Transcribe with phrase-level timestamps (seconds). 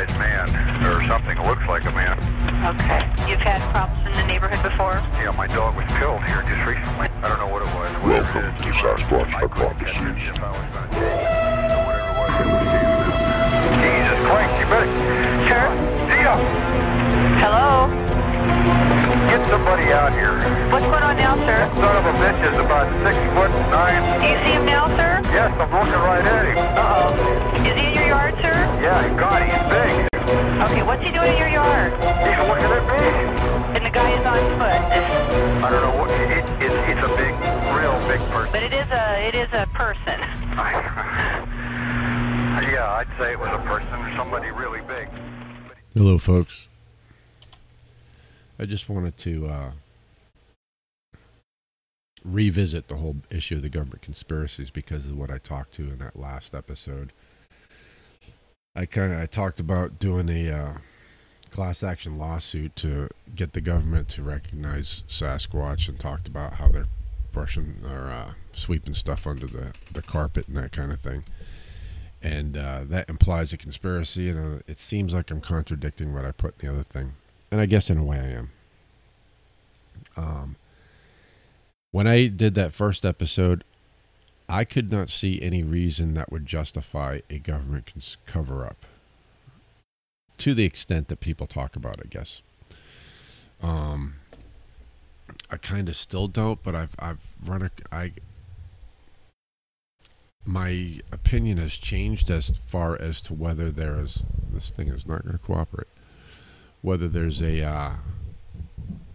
[0.00, 0.48] A good-sized man,
[0.88, 1.36] or something.
[1.36, 2.16] It looks like a man.
[2.64, 3.04] Okay.
[3.28, 4.96] You've had problems in the neighborhood before?
[5.20, 7.12] Yeah, my dog was killed here just recently.
[7.20, 7.92] I don't know what it was.
[8.00, 10.24] Welcome it is, to Sasquatch I couldn't catch it Hypotheses.
[10.24, 11.28] if I was gonna take it.
[11.68, 13.12] So whatever it was, it was Jesus.
[13.76, 14.88] Jesus Christ, you better...
[15.44, 15.68] Sure.
[16.08, 16.32] Dia,
[17.44, 17.92] Hello?
[19.28, 20.32] get somebody out here.
[20.72, 21.60] What's going on now, sir?
[21.76, 24.00] Son of a bitch is about six foot nine.
[24.16, 25.20] Do you see him now, sir?
[25.28, 26.56] Yes, I'm looking right at him.
[26.56, 27.68] Uh-oh.
[27.68, 28.56] Is he in your yard, sir?
[28.80, 29.79] Yeah, God, he's big.
[30.70, 31.92] Okay, what's he doing in your yard?
[31.94, 33.02] He's looking at me.
[33.74, 34.80] And the guy is on foot.
[35.64, 36.12] I don't know what.
[36.12, 37.34] It, it, it's a big,
[37.74, 38.52] real big person.
[38.52, 40.20] But it is a it is a person.
[42.70, 45.08] yeah, I'd say it was a person or somebody really big.
[45.96, 46.68] Hello, folks.
[48.60, 49.72] I just wanted to uh,
[52.24, 55.98] revisit the whole issue of the government conspiracies because of what I talked to in
[55.98, 57.12] that last episode.
[58.74, 60.74] I kind of I talked about doing a uh,
[61.50, 66.86] class action lawsuit to get the government to recognize Sasquatch and talked about how they're
[67.32, 71.24] brushing or uh, sweeping stuff under the, the carpet and that kind of thing
[72.22, 74.28] and uh, that implies a conspiracy.
[74.28, 77.12] And uh, it seems like I'm contradicting what I put in the other thing,
[77.50, 78.50] and I guess in a way I am.
[80.16, 80.56] Um,
[81.90, 83.64] when I did that first episode,
[84.50, 88.84] I could not see any reason that would justify a government cover up.
[90.38, 92.42] To the extent that people talk about, I guess.
[93.62, 94.16] Um,
[95.50, 98.12] I kind of still don't, but I've I've run a I
[100.44, 105.22] my opinion has changed as far as to whether there is this thing is not
[105.22, 105.86] going to cooperate
[106.82, 107.92] whether there's a uh,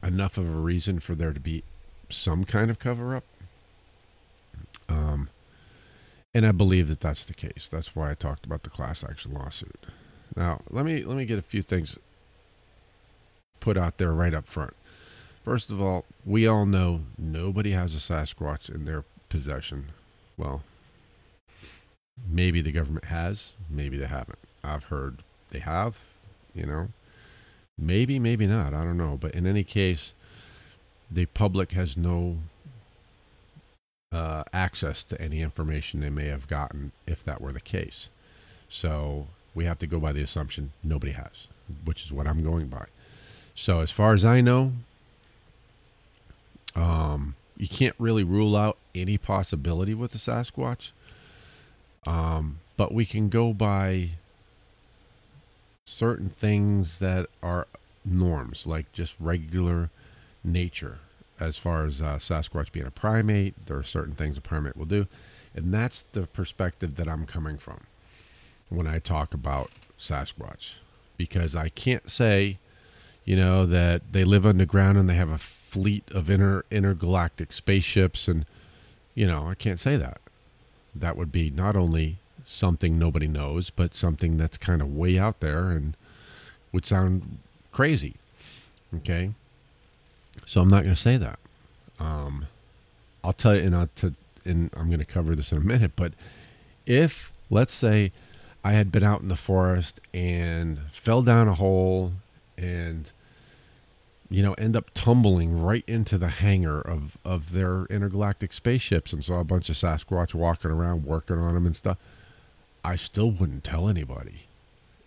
[0.04, 1.64] enough of a reason for there to be
[2.10, 3.24] some kind of cover up
[4.90, 5.30] um
[6.34, 9.34] and i believe that that's the case that's why i talked about the class action
[9.34, 9.86] lawsuit
[10.36, 11.98] now let me let me get a few things
[13.60, 14.76] put out there right up front
[15.44, 19.92] first of all we all know nobody has a sasquatch in their possession
[20.38, 20.62] well
[22.30, 24.40] maybe the government has, maybe they haven't.
[24.64, 25.98] I've heard they have,
[26.54, 26.90] you know.
[27.78, 28.74] Maybe, maybe not.
[28.74, 29.18] I don't know.
[29.20, 30.14] But in any case,
[31.12, 32.38] the public has no
[34.16, 38.08] uh, access to any information they may have gotten if that were the case.
[38.70, 41.48] So we have to go by the assumption nobody has,
[41.84, 42.86] which is what I'm going by.
[43.56, 44.72] So as far as I know,
[46.78, 50.92] um, you can't really rule out any possibility with the Sasquatch.
[52.08, 54.12] Um, but we can go by
[55.86, 57.68] certain things that are
[58.06, 59.90] norms, like just regular
[60.42, 61.00] nature.
[61.40, 64.86] As far as uh, Sasquatch being a primate, there are certain things a primate will
[64.86, 65.08] do.
[65.54, 67.82] And that's the perspective that I'm coming from
[68.70, 70.76] when I talk about Sasquatch.
[71.18, 72.58] Because I can't say,
[73.24, 78.28] you know, that they live underground and they have a fleet of inter intergalactic spaceships
[78.28, 78.46] and
[79.14, 80.20] you know, I can't say that
[80.94, 85.40] that would be not only something nobody knows, but something that's kind of way out
[85.40, 85.98] there and
[86.72, 87.40] would sound
[87.72, 88.16] crazy.
[88.96, 89.32] Okay.
[90.46, 91.40] So I'm not going to say that.
[92.00, 92.48] Um,
[93.24, 94.14] I'll tell you, and, I'll t-
[94.44, 96.14] and I'm going to cover this in a minute, but
[96.86, 98.12] if, let's say,
[98.64, 102.14] I had been out in the forest and fell down a hole
[102.58, 103.12] and
[104.30, 109.24] you know, end up tumbling right into the hangar of, of their intergalactic spaceships and
[109.24, 111.98] saw a bunch of Sasquatch walking around working on them and stuff,
[112.84, 114.45] I still wouldn't tell anybody.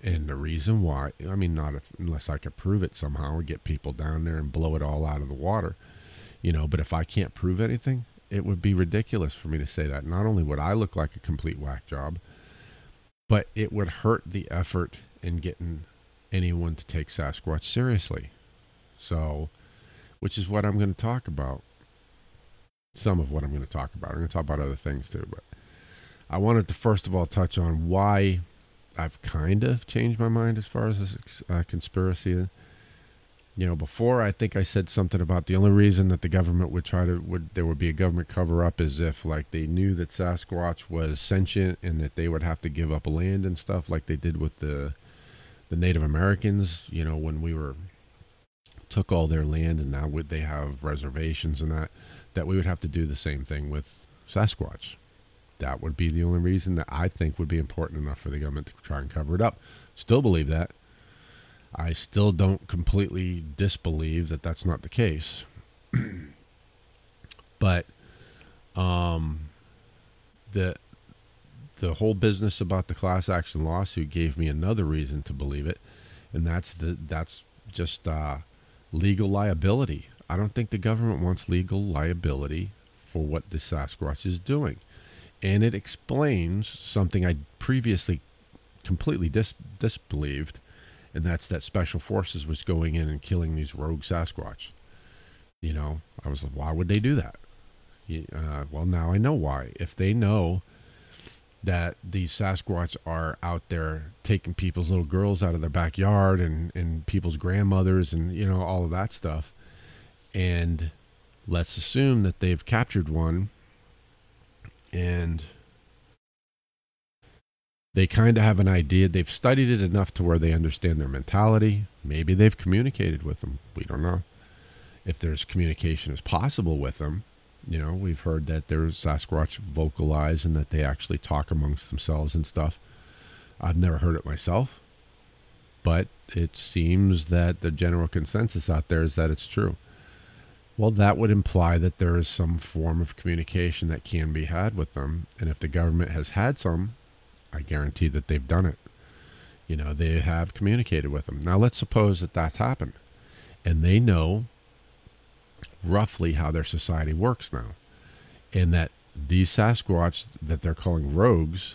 [0.02, 3.42] And the reason why, I mean, not if, unless I could prove it somehow or
[3.42, 5.76] get people down there and blow it all out of the water,
[6.40, 9.66] you know, but if I can't prove anything, it would be ridiculous for me to
[9.66, 10.06] say that.
[10.06, 12.18] Not only would I look like a complete whack job,
[13.28, 15.84] but it would hurt the effort in getting
[16.32, 18.30] anyone to take Sasquatch seriously.
[18.98, 19.48] So,
[20.20, 21.62] which is what I'm going to talk about.
[22.94, 24.10] Some of what I'm going to talk about.
[24.10, 25.42] I'm going to talk about other things too, but
[26.30, 28.40] I wanted to first of all touch on why
[28.98, 32.48] I've kind of changed my mind as far as this uh, conspiracy.
[33.56, 36.70] You know, before I think I said something about the only reason that the government
[36.72, 39.66] would try to would there would be a government cover up is if like they
[39.66, 43.56] knew that Sasquatch was sentient and that they would have to give up land and
[43.56, 44.94] stuff like they did with the
[45.68, 46.84] the Native Americans.
[46.90, 47.76] You know, when we were
[48.88, 51.90] took all their land and now would they have reservations and that
[52.34, 54.96] that we would have to do the same thing with Sasquatch.
[55.58, 58.38] That would be the only reason that I think would be important enough for the
[58.38, 59.58] government to try and cover it up.
[59.96, 60.70] Still believe that.
[61.74, 65.44] I still don't completely disbelieve that that's not the case.
[67.58, 67.86] but
[68.76, 69.48] um
[70.52, 70.76] the
[71.80, 75.78] the whole business about the class action lawsuit gave me another reason to believe it,
[76.32, 78.38] and that's the that's just uh,
[78.92, 80.08] legal liability.
[80.28, 82.70] I don't think the government wants legal liability
[83.10, 84.78] for what the Sasquatch is doing,
[85.42, 88.20] and it explains something I previously
[88.84, 90.58] completely dis- disbelieved,
[91.14, 94.68] and that's that special forces was going in and killing these rogue Sasquatch.
[95.60, 97.36] You know, I was like, why would they do that?
[98.34, 99.72] Uh, well, now I know why.
[99.76, 100.62] If they know
[101.62, 106.70] that these Sasquatch are out there taking people's little girls out of their backyard and,
[106.74, 109.52] and people's grandmothers and, you know, all of that stuff.
[110.34, 110.90] And
[111.46, 113.50] let's assume that they've captured one
[114.92, 115.44] and
[117.94, 119.08] they kind of have an idea.
[119.08, 121.86] They've studied it enough to where they understand their mentality.
[122.04, 123.58] Maybe they've communicated with them.
[123.74, 124.22] We don't know.
[125.04, 127.24] If there's communication is possible with them,
[127.66, 132.34] you know, we've heard that there's Sasquatch vocalize and that they actually talk amongst themselves
[132.34, 132.78] and stuff.
[133.60, 134.80] I've never heard it myself,
[135.82, 139.76] but it seems that the general consensus out there is that it's true.
[140.78, 144.76] Well, that would imply that there is some form of communication that can be had
[144.76, 145.26] with them.
[145.40, 146.94] And if the government has had some,
[147.52, 148.78] I guarantee that they've done it.
[149.66, 151.40] You know, they have communicated with them.
[151.42, 152.92] Now, let's suppose that that's happened
[153.64, 154.44] and they know
[155.84, 157.74] roughly how their society works now.
[158.54, 161.74] And that these Sasquatch that they're calling rogues,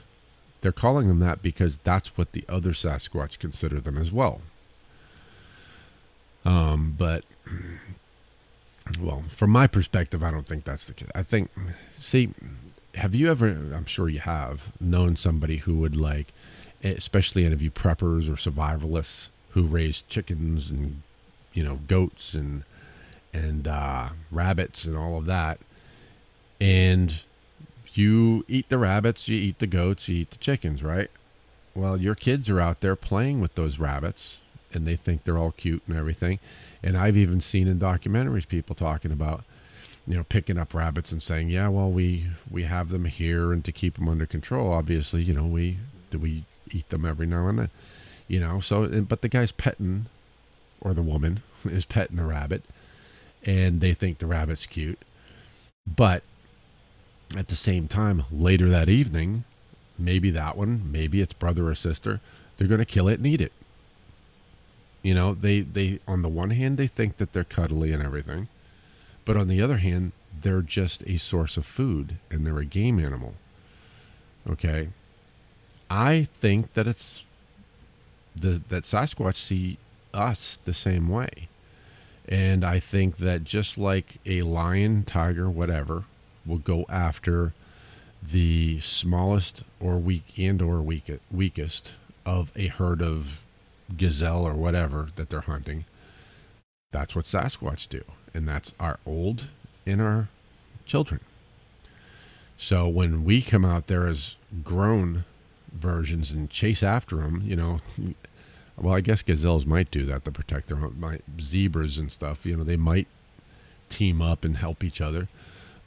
[0.62, 4.42] they're calling them that because that's what the other Sasquatch consider them as well.
[6.46, 7.26] Um, but
[9.00, 11.10] well, from my perspective, I don't think that's the case.
[11.16, 11.50] I think,
[12.00, 12.30] see,
[12.96, 13.48] have you ever?
[13.48, 16.34] I'm sure you have known somebody who would like,
[16.84, 21.02] especially you preppers or survivalists who raise chickens and
[21.54, 22.64] you know goats and
[23.34, 25.60] and uh, rabbits and all of that,
[26.60, 27.22] and
[27.94, 31.10] you eat the rabbits, you eat the goats, you eat the chickens, right?
[31.76, 34.38] Well, your kids are out there playing with those rabbits,
[34.72, 36.40] and they think they're all cute and everything.
[36.84, 39.44] And I've even seen in documentaries people talking about,
[40.06, 43.64] you know, picking up rabbits and saying, "Yeah, well, we we have them here, and
[43.66, 45.78] to keep them under control, obviously, you know, we
[46.12, 47.70] we eat them every now and then,
[48.28, 50.08] you know." So, but the guy's petting,
[50.82, 52.64] or the woman is petting the rabbit,
[53.46, 55.00] and they think the rabbit's cute,
[55.88, 56.24] but
[57.36, 59.44] at the same time, later that evening,
[59.98, 62.20] maybe that one, maybe its brother or sister,
[62.58, 63.52] they're going to kill it and eat it.
[65.04, 68.48] You know, they they on the one hand they think that they're cuddly and everything,
[69.26, 73.00] but on the other hand, they're just a source of food and they're a game
[73.00, 73.36] animal.
[74.50, 74.90] Okay?
[75.90, 77.24] I think that it's
[78.36, 79.78] the that Sasquatch see
[80.14, 81.50] us the same way.
[82.28, 86.06] And I think that just like a lion, tiger, whatever,
[86.46, 87.54] will go after
[88.22, 91.92] the smallest or weak and or weak, weakest
[92.26, 93.43] of a herd of
[93.98, 95.86] gazelle or whatever that they're hunting.
[96.92, 98.04] That's what Sasquatch do,
[98.34, 99.48] and that's our old
[99.86, 100.30] and our
[100.86, 101.20] children.
[102.58, 105.26] So when we come out there as grown
[105.72, 107.80] versions and chase after them, you know,
[108.78, 110.96] well, I guess gazelles might do that to protect their own.
[111.00, 113.08] My zebras and stuff, you know, they might
[113.90, 115.28] team up and help each other.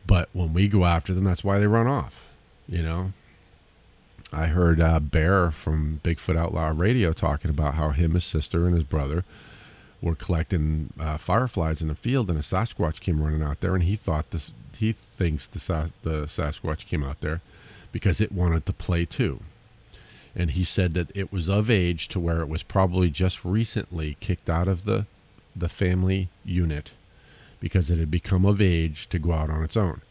[0.07, 2.25] But when we go after them, that's why they run off.
[2.69, 3.13] You know,
[4.37, 8.75] I heard uh, Bear from Bigfoot Outlaw Radio talking about how him, his sister, and
[8.75, 9.25] his brother
[10.03, 13.85] were collecting uh, fireflies in the field, and a Sasquatch came running out there, and
[13.85, 14.53] he thought this.
[14.77, 17.41] He thinks the the Sasquatch came out there
[17.93, 19.41] because it wanted to play too,
[20.35, 24.19] and he said that it was of age to where it was probably just recently
[24.21, 25.07] kicked out of the
[25.57, 26.91] the family unit
[27.59, 30.03] because it had become of age to go out on its own.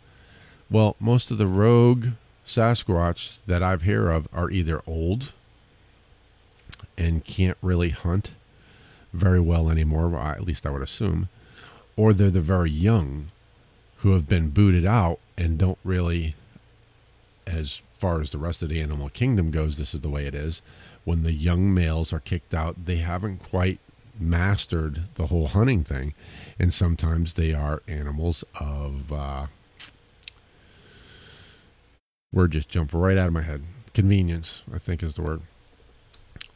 [0.72, 2.08] Well, most of the rogue
[2.48, 5.34] Sasquatch that I've heard of are either old
[6.98, 8.32] and can't really hunt
[9.14, 11.30] very well anymore, at least I would assume,
[11.96, 13.28] or they're the very young
[13.98, 16.36] who have been booted out and don't really,
[17.48, 20.36] as far as the rest of the animal kingdom goes, this is the way it
[20.36, 20.62] is.
[21.04, 23.80] When the young males are kicked out, they haven't quite
[24.20, 26.14] mastered the whole hunting thing,
[26.60, 29.12] and sometimes they are animals of.
[29.12, 29.48] Uh,
[32.36, 33.64] word just jumped right out of my head.
[33.96, 35.42] Convenience, I think, is the word.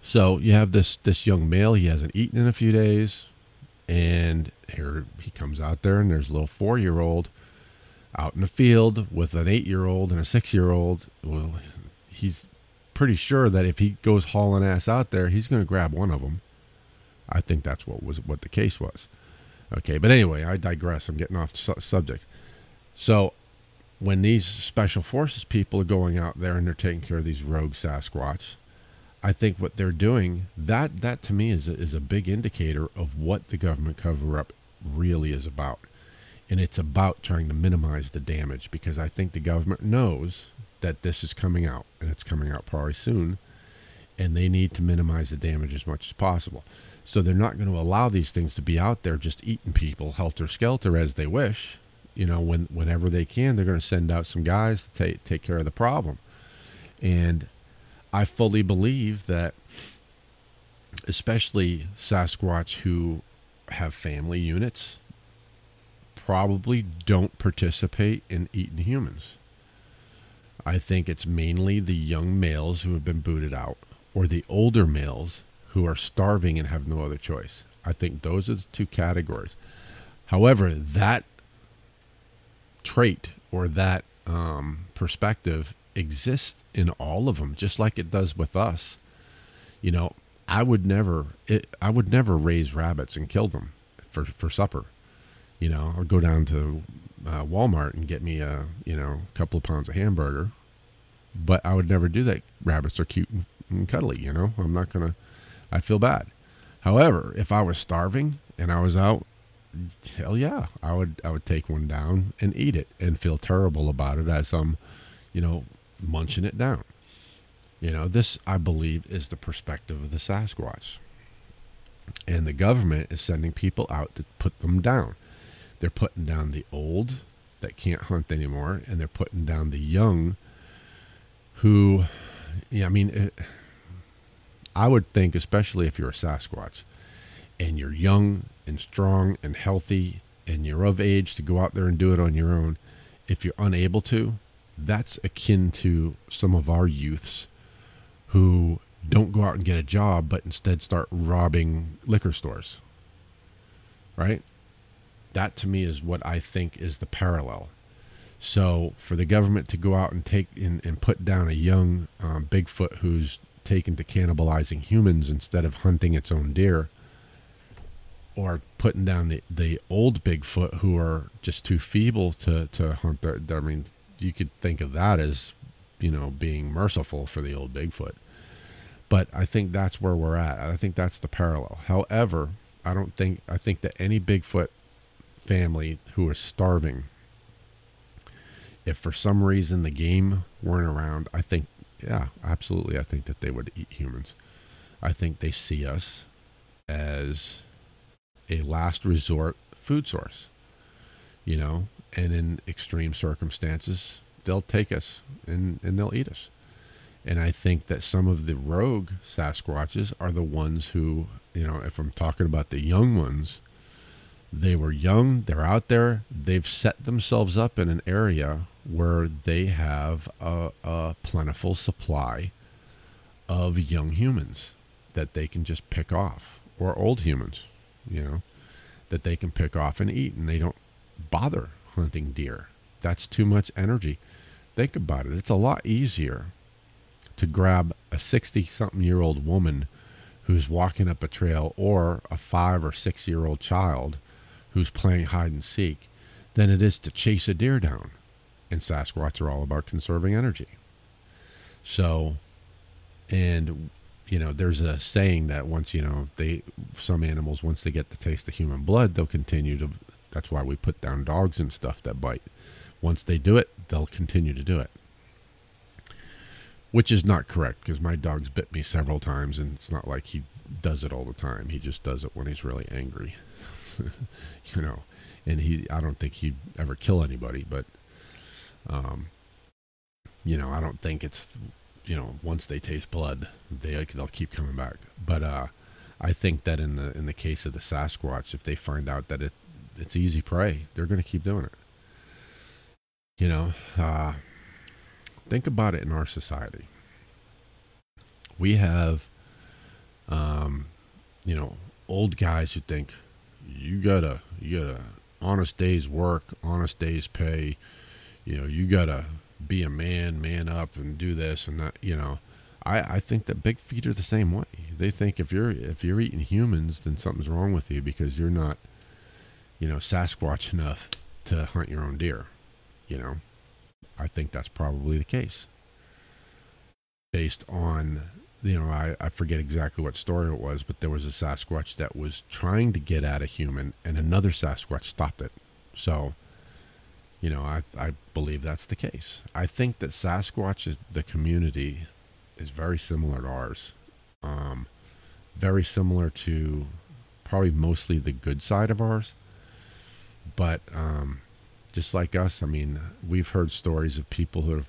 [0.03, 1.73] So you have this this young male.
[1.73, 3.25] He hasn't eaten in a few days,
[3.87, 7.29] and here he comes out there, and there's a little four year old
[8.17, 11.07] out in the field with an eight year old and a six year old.
[11.23, 11.53] Well,
[12.09, 12.45] he's
[12.93, 16.11] pretty sure that if he goes hauling ass out there, he's going to grab one
[16.11, 16.41] of them.
[17.29, 19.07] I think that's what was what the case was.
[19.77, 21.07] Okay, but anyway, I digress.
[21.07, 22.25] I'm getting off su- subject.
[22.95, 23.33] So
[23.99, 27.43] when these special forces people are going out there and they're taking care of these
[27.43, 28.55] rogue Sasquatch,
[29.21, 32.89] I think what they're doing that that to me is a, is a big indicator
[32.95, 34.53] of what the government cover up
[34.83, 35.79] really is about,
[36.49, 40.47] and it's about trying to minimize the damage because I think the government knows
[40.79, 43.37] that this is coming out and it's coming out probably soon,
[44.17, 46.63] and they need to minimize the damage as much as possible.
[47.03, 50.13] So they're not going to allow these things to be out there just eating people
[50.13, 51.77] helter skelter as they wish.
[52.15, 55.23] You know, when whenever they can, they're going to send out some guys to take
[55.23, 56.17] take care of the problem,
[57.01, 57.47] and
[58.11, 59.53] I fully believe that,
[61.07, 63.21] especially Sasquatch who
[63.69, 64.97] have family units,
[66.15, 69.35] probably don't participate in eating humans.
[70.65, 73.77] I think it's mainly the young males who have been booted out
[74.13, 77.63] or the older males who are starving and have no other choice.
[77.85, 79.55] I think those are the two categories.
[80.27, 81.23] However, that
[82.83, 88.55] trait or that um, perspective exists in all of them, just like it does with
[88.55, 88.97] us.
[89.81, 90.13] You know,
[90.47, 93.73] I would never, it, I would never raise rabbits and kill them
[94.11, 94.85] for for supper.
[95.59, 96.83] You know, or go down to
[97.27, 100.51] uh, Walmart and get me a you know couple of pounds of hamburger.
[101.35, 102.41] But I would never do that.
[102.63, 103.29] Rabbits are cute
[103.69, 104.19] and cuddly.
[104.19, 105.15] You know, I'm not gonna.
[105.71, 106.27] I feel bad.
[106.81, 109.25] However, if I was starving and I was out,
[110.17, 113.89] hell yeah, I would I would take one down and eat it and feel terrible
[113.89, 114.77] about it as I'm,
[115.33, 115.63] you know,
[116.01, 116.83] munching it down.
[117.79, 120.97] You know, this I believe is the perspective of the Sasquatch.
[122.27, 125.15] And the government is sending people out to put them down.
[125.79, 127.15] They're putting down the old
[127.61, 130.35] that can't hunt anymore, and they're putting down the young
[131.55, 132.05] who,
[132.69, 133.33] yeah, I mean, it,
[134.75, 136.83] I would think, especially if you're a Sasquatch
[137.59, 141.87] and you're young and strong and healthy and you're of age to go out there
[141.87, 142.77] and do it on your own,
[143.27, 144.35] if you're unable to,
[144.77, 147.47] that's akin to some of our youths
[148.27, 152.77] who don't go out and get a job, but instead start robbing liquor stores.
[154.15, 154.41] Right?
[155.33, 157.69] That to me is what I think is the parallel.
[158.39, 162.07] So for the government to go out and take in and put down a young
[162.19, 166.89] um, Bigfoot who's taken to cannibalizing humans instead of hunting its own deer,
[168.39, 173.21] or putting down the, the old Bigfoot who are just too feeble to, to hunt
[173.21, 173.85] their, I mean,
[174.17, 175.53] you could think of that as,
[175.99, 178.13] you know, being merciful for the old Bigfoot.
[179.09, 180.59] But I think that's where we're at.
[180.59, 181.79] I think that's the parallel.
[181.87, 182.49] However,
[182.85, 184.69] I don't think I think that any Bigfoot
[185.41, 187.05] family who is starving,
[188.85, 191.65] if for some reason the game weren't around, I think
[192.01, 192.97] yeah, absolutely.
[192.97, 194.33] I think that they would eat humans.
[195.01, 196.23] I think they see us
[196.87, 197.57] as
[198.49, 200.47] a last resort food source.
[201.45, 206.49] You know, and in extreme circumstances, they'll take us and, and they'll eat us.
[207.25, 211.81] And I think that some of the rogue Sasquatches are the ones who, you know,
[211.85, 213.59] if I'm talking about the young ones,
[214.51, 219.67] they were young, they're out there, they've set themselves up in an area where they
[219.67, 222.51] have a, a plentiful supply
[223.47, 224.71] of young humans
[225.13, 227.63] that they can just pick off, or old humans,
[228.09, 228.41] you know,
[229.09, 230.75] that they can pick off and eat, and they don't
[231.29, 232.67] bother hunting deer.
[233.01, 234.19] That's too much energy.
[234.75, 235.33] Think about it.
[235.33, 236.47] It's a lot easier
[237.37, 239.87] to grab a 60 something year old woman
[240.43, 244.17] who's walking up a trail or a five or six year old child
[244.71, 246.09] who's playing hide and seek
[246.55, 248.11] than it is to chase a deer down.
[248.71, 250.67] And Sasquatch are all about conserving energy.
[251.83, 252.35] So,
[253.29, 253.89] and
[254.29, 256.61] you know, there's a saying that once you know they
[256.97, 259.89] some animals once they get the taste of human blood, they'll continue to
[260.31, 262.43] that's why we put down dogs and stuff that bite.
[263.01, 264.91] Once they do it, they'll continue to do it.
[266.91, 270.27] Which is not correct because my dog's bit me several times and it's not like
[270.27, 270.43] he
[270.81, 271.69] does it all the time.
[271.69, 273.35] He just does it when he's really angry.
[273.97, 274.99] you know,
[275.47, 277.85] and he I don't think he'd ever kill anybody, but
[278.87, 279.27] um
[280.45, 281.47] you know, I don't think it's
[282.09, 284.97] you know, once they taste blood, they they'll keep coming back.
[285.23, 285.67] But uh
[286.19, 289.29] I think that in the in the case of the Sasquatch, if they find out
[289.29, 289.53] that it
[289.99, 290.85] it's easy prey.
[290.93, 291.73] They're going to keep doing it.
[293.37, 294.33] You know, uh,
[295.47, 296.85] think about it in our society.
[298.57, 299.23] We have,
[300.27, 300.87] um,
[301.45, 303.13] you know, old guys who think
[303.65, 305.01] you gotta, you gotta
[305.41, 307.77] honest day's work, honest day's pay.
[308.43, 309.25] You know, you gotta
[309.65, 311.97] be a man, man up, and do this and that.
[312.01, 312.39] You know,
[312.83, 314.65] I I think that big feet are the same way.
[314.97, 318.49] They think if you're if you're eating humans, then something's wrong with you because you're
[318.49, 318.77] not
[319.79, 321.09] you know, Sasquatch enough
[321.45, 322.45] to hunt your own deer,
[323.07, 323.37] you know.
[324.17, 325.65] I think that's probably the case.
[327.31, 328.23] Based on,
[328.61, 331.95] you know, I, I forget exactly what story it was, but there was a Sasquatch
[331.95, 335.53] that was trying to get at a human and another Sasquatch stopped it.
[335.95, 336.33] So,
[337.41, 339.41] you know, I, I believe that's the case.
[339.55, 342.07] I think that Sasquatch is the community
[342.57, 343.93] is very similar to ours.
[344.43, 344.87] Um,
[345.55, 346.85] very similar to
[347.43, 349.33] probably mostly the good side of ours.
[350.55, 351.41] But um,
[351.91, 354.87] just like us, I mean, we've heard stories of people who have,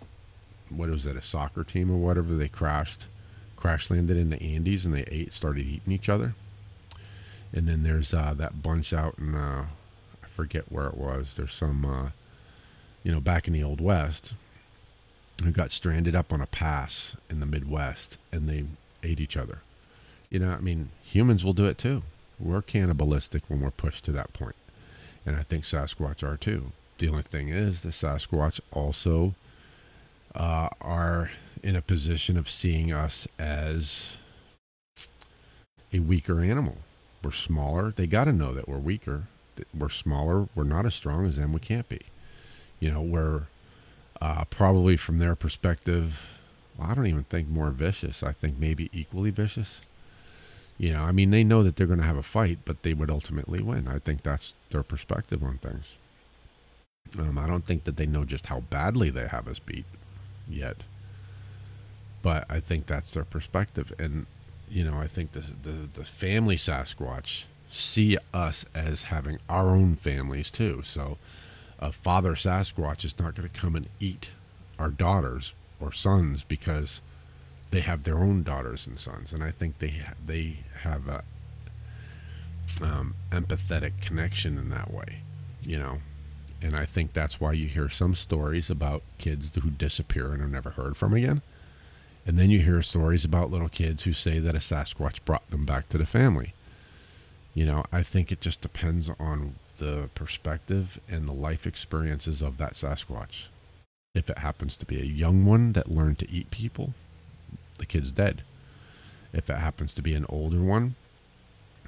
[0.68, 3.06] what was it, a soccer team or whatever, they crashed,
[3.56, 6.34] crash landed in the Andes and they ate, started eating each other.
[7.52, 9.66] And then there's uh, that bunch out in, uh,
[10.22, 11.34] I forget where it was.
[11.36, 12.10] There's some, uh,
[13.02, 14.34] you know, back in the Old West
[15.42, 18.64] who got stranded up on a pass in the Midwest and they
[19.02, 19.60] ate each other.
[20.28, 22.02] You know, I mean, humans will do it too.
[22.38, 24.56] We're cannibalistic when we're pushed to that point.
[25.26, 26.72] And I think Sasquatch are too.
[26.98, 29.34] The only thing is, the Sasquatch also
[30.34, 31.30] uh, are
[31.62, 34.12] in a position of seeing us as
[35.92, 36.78] a weaker animal.
[37.22, 37.92] We're smaller.
[37.94, 39.24] They got to know that we're weaker.
[39.76, 40.48] We're smaller.
[40.54, 41.52] We're not as strong as them.
[41.52, 42.00] We can't be.
[42.80, 43.42] You know, we're
[44.20, 46.28] uh, probably from their perspective,
[46.76, 48.22] well, I don't even think more vicious.
[48.22, 49.80] I think maybe equally vicious.
[50.78, 52.94] You know, I mean, they know that they're going to have a fight, but they
[52.94, 53.86] would ultimately win.
[53.86, 55.96] I think that's their perspective on things.
[57.18, 59.84] Um, I don't think that they know just how badly they have us beat
[60.48, 60.76] yet,
[62.22, 63.92] but I think that's their perspective.
[63.98, 64.26] And
[64.70, 69.96] you know, I think the the, the family Sasquatch see us as having our own
[69.96, 70.82] families too.
[70.84, 71.18] So,
[71.80, 74.28] a father Sasquatch is not going to come and eat
[74.78, 77.00] our daughters or sons because
[77.70, 81.22] they have their own daughters and sons, and I think they they have a
[82.82, 85.20] um, empathetic connection in that way,
[85.62, 85.98] you know.
[86.62, 90.48] And I think that's why you hear some stories about kids who disappear and are
[90.48, 91.40] never heard from again.
[92.26, 95.64] And then you hear stories about little kids who say that a Sasquatch brought them
[95.64, 96.52] back to the family.
[97.54, 102.58] You know, I think it just depends on the perspective and the life experiences of
[102.58, 103.46] that Sasquatch.
[104.14, 106.94] If it happens to be a young one that learned to eat people,
[107.78, 108.42] the kid's dead.
[109.32, 110.94] If it happens to be an older one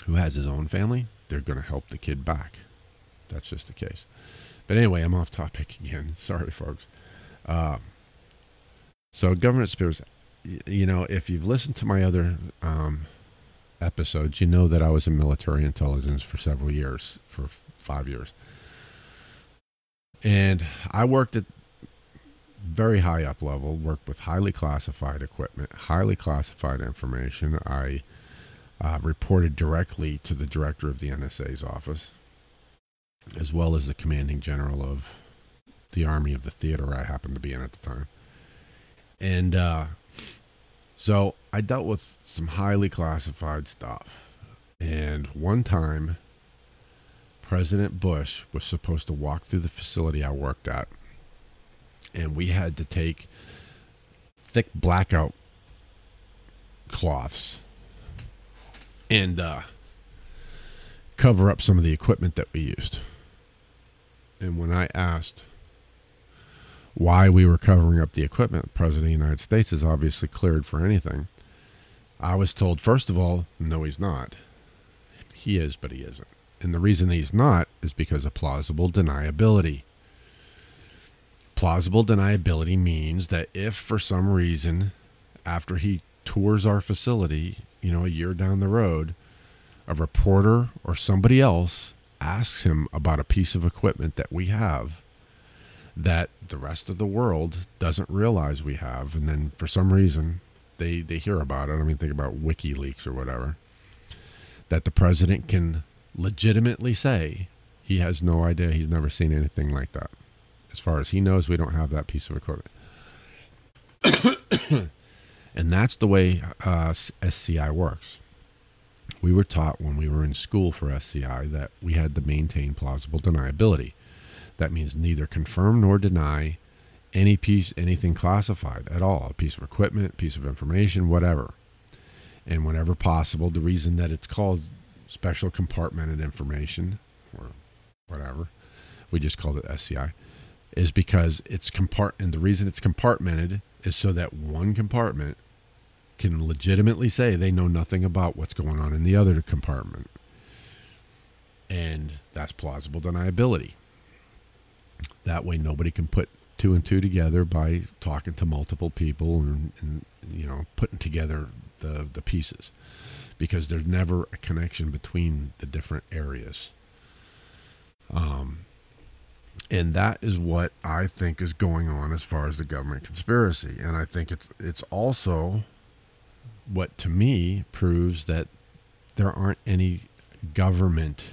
[0.06, 2.58] who has his own family, they're going to help the kid back.
[3.28, 4.04] That's just the case.
[4.66, 6.16] But anyway, I'm off topic again.
[6.18, 6.86] Sorry, folks.
[7.46, 7.78] Uh,
[9.12, 10.00] so, government spirits,
[10.66, 13.06] you know, if you've listened to my other um,
[13.80, 17.50] episodes, you know that I was in military intelligence for several years, for
[17.82, 18.32] five years.
[20.24, 21.44] And I worked at
[22.64, 27.58] very high up level, worked with highly classified equipment, highly classified information.
[27.66, 28.02] I
[28.80, 32.10] uh, reported directly to the director of the NSA's office,
[33.38, 35.06] as well as the commanding general of
[35.92, 38.06] the army of the theater I happened to be in at the time.
[39.20, 39.86] And uh,
[40.96, 44.08] so I dealt with some highly classified stuff.
[44.80, 46.16] And one time,
[47.52, 50.88] President Bush was supposed to walk through the facility I worked at,
[52.14, 53.28] and we had to take
[54.46, 55.34] thick blackout
[56.88, 57.56] cloths
[59.10, 59.60] and uh,
[61.18, 63.00] cover up some of the equipment that we used.
[64.40, 65.44] And when I asked
[66.94, 70.26] why we were covering up the equipment, the President of the United States is obviously
[70.26, 71.28] cleared for anything.
[72.18, 74.36] I was told, first of all, no, he's not.
[75.34, 76.26] He is, but he isn't.
[76.62, 79.82] And the reason he's not is because of plausible deniability.
[81.56, 84.92] Plausible deniability means that if for some reason,
[85.44, 89.14] after he tours our facility, you know, a year down the road,
[89.88, 95.02] a reporter or somebody else asks him about a piece of equipment that we have
[95.96, 100.40] that the rest of the world doesn't realize we have, and then for some reason
[100.78, 101.74] they they hear about it.
[101.74, 103.56] I mean, think about WikiLeaks or whatever.
[104.68, 105.82] That the president can
[106.16, 107.48] legitimately say
[107.82, 108.72] he has no idea.
[108.72, 110.10] He's never seen anything like that.
[110.72, 112.70] As far as he knows, we don't have that piece of equipment.
[115.54, 118.18] and that's the way uh, SCI works.
[119.20, 122.74] We were taught when we were in school for SCI that we had to maintain
[122.74, 123.92] plausible deniability.
[124.56, 126.58] That means neither confirm nor deny
[127.12, 131.52] any piece, anything classified at all, a piece of equipment, piece of information, whatever.
[132.46, 134.62] And whenever possible, the reason that it's called
[135.12, 136.98] special compartmented information
[137.36, 137.48] or
[138.08, 138.48] whatever,
[139.10, 140.12] we just called it SCI,
[140.76, 145.36] is because it's compart and the reason it's compartmented is so that one compartment
[146.18, 150.08] can legitimately say they know nothing about what's going on in the other compartment.
[151.68, 153.72] And that's plausible deniability.
[155.24, 159.72] That way nobody can put two and two together by talking to multiple people and,
[159.80, 161.48] and you know putting together
[161.80, 162.70] the the pieces
[163.42, 166.70] because there's never a connection between the different areas.
[168.08, 168.66] Um,
[169.68, 173.78] and that is what I think is going on as far as the government conspiracy,
[173.80, 175.64] and I think it's it's also
[176.72, 178.46] what to me proves that
[179.16, 180.02] there aren't any
[180.54, 181.30] government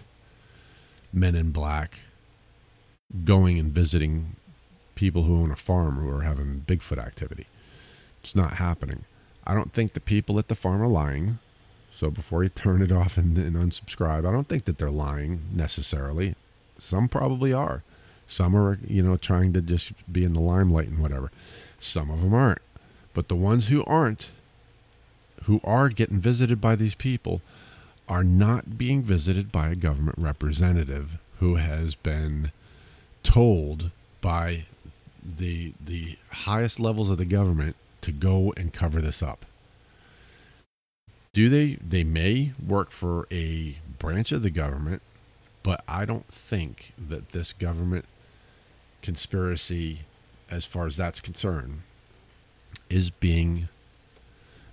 [1.14, 2.00] men in black
[3.24, 4.36] going and visiting
[4.96, 7.46] people who own a farm who are having Bigfoot activity.
[8.24, 9.06] It's not happening.
[9.46, 11.38] I don't think the people at the farm are lying.
[12.00, 15.42] So before you turn it off and, and unsubscribe, I don't think that they're lying
[15.52, 16.34] necessarily.
[16.78, 17.84] Some probably are.
[18.26, 21.30] Some are, you know, trying to just be in the limelight and whatever.
[21.78, 22.62] Some of them aren't.
[23.14, 24.30] But the ones who aren't,
[25.44, 27.42] who are getting visited by these people,
[28.08, 32.54] are not being visited by a government representative who has been
[33.24, 34.64] told by
[35.22, 39.44] the the highest levels of the government to go and cover this up.
[41.40, 45.02] Do they they may work for a branch of the government,
[45.64, 48.04] but I don't think that this government
[49.02, 50.02] conspiracy
[50.52, 51.84] as far as that's concerned
[52.90, 53.70] is being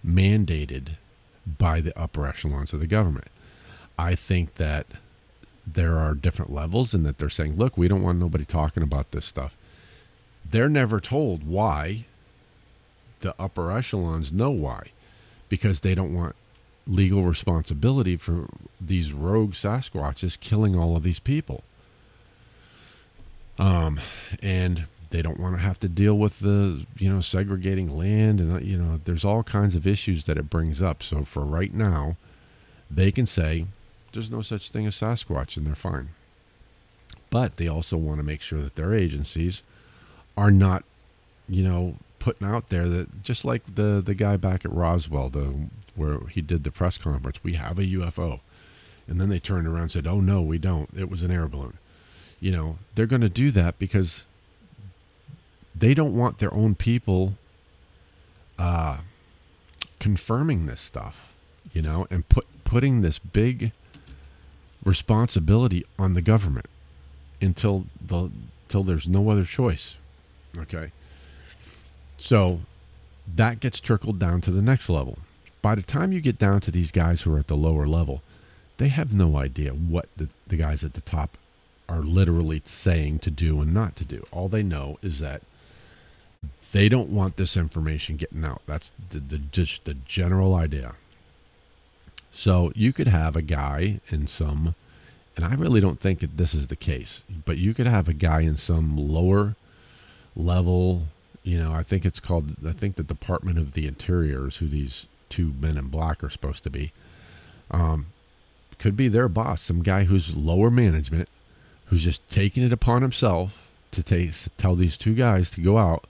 [0.05, 0.97] mandated
[1.47, 3.29] by the upper echelons of the government.
[3.97, 4.89] I think that
[5.65, 9.13] there are different levels and that they're saying, look, we don't want nobody talking about
[9.13, 9.57] this stuff.
[10.45, 12.07] They're never told why.
[13.21, 14.91] The upper echelons know why
[15.49, 16.35] because they don't want
[16.87, 18.49] legal responsibility for
[18.81, 21.65] these rogue Sasquatches killing all of these people.
[23.59, 24.01] Um,
[24.43, 28.57] and they don't want to have to deal with the, you know, segregating land and,
[28.57, 31.03] uh, you know, there's all kinds of issues that it brings up.
[31.03, 32.17] So for right now,
[32.91, 33.67] they can say
[34.13, 36.11] there's no such thing as Sasquatch and they're fine.
[37.31, 39.63] But they also want to make sure that their agencies
[40.37, 40.85] are not,
[41.49, 41.97] you know,
[42.27, 46.41] putting out there that just like the the guy back at Roswell, the where he
[46.41, 48.41] did the press conference, we have a UFO.
[49.07, 50.91] And then they turned around and said, "Oh no, we don't.
[50.97, 51.79] It was an air balloon."
[52.41, 54.25] You know, they're going to do that because
[55.73, 57.35] they don't want their own people
[58.59, 58.97] uh,
[60.01, 61.33] confirming this stuff,
[61.73, 63.71] you know, and put putting this big
[64.85, 66.67] responsibility on the government
[67.41, 68.33] until the
[68.65, 69.95] until there's no other choice.
[70.59, 70.91] Okay.
[72.19, 72.61] So
[73.35, 75.19] that gets trickled down to the next level.
[75.63, 78.23] By the time you get down to these guys who are at the lower level,
[78.79, 81.37] they have no idea what the, the guys at the top
[81.89, 84.27] are literally saying to do and not to do.
[84.33, 85.43] All they know is that
[86.73, 88.63] they don't want this information getting out.
[88.67, 90.95] That's the, the just the general idea.
[92.33, 94.75] So you could have a guy in some,
[95.37, 98.13] and I really don't think that this is the case, but you could have a
[98.13, 99.57] guy in some lower
[100.35, 101.05] level.
[101.47, 102.57] You know, I think it's called.
[102.67, 106.29] I think the Department of the Interior is who these two men in black are
[106.29, 106.91] supposed to be.
[107.71, 108.07] Um,
[108.81, 111.29] could be their boss, some guy who's lower management,
[111.87, 116.09] who's just taking it upon himself to take, tell these two guys to go out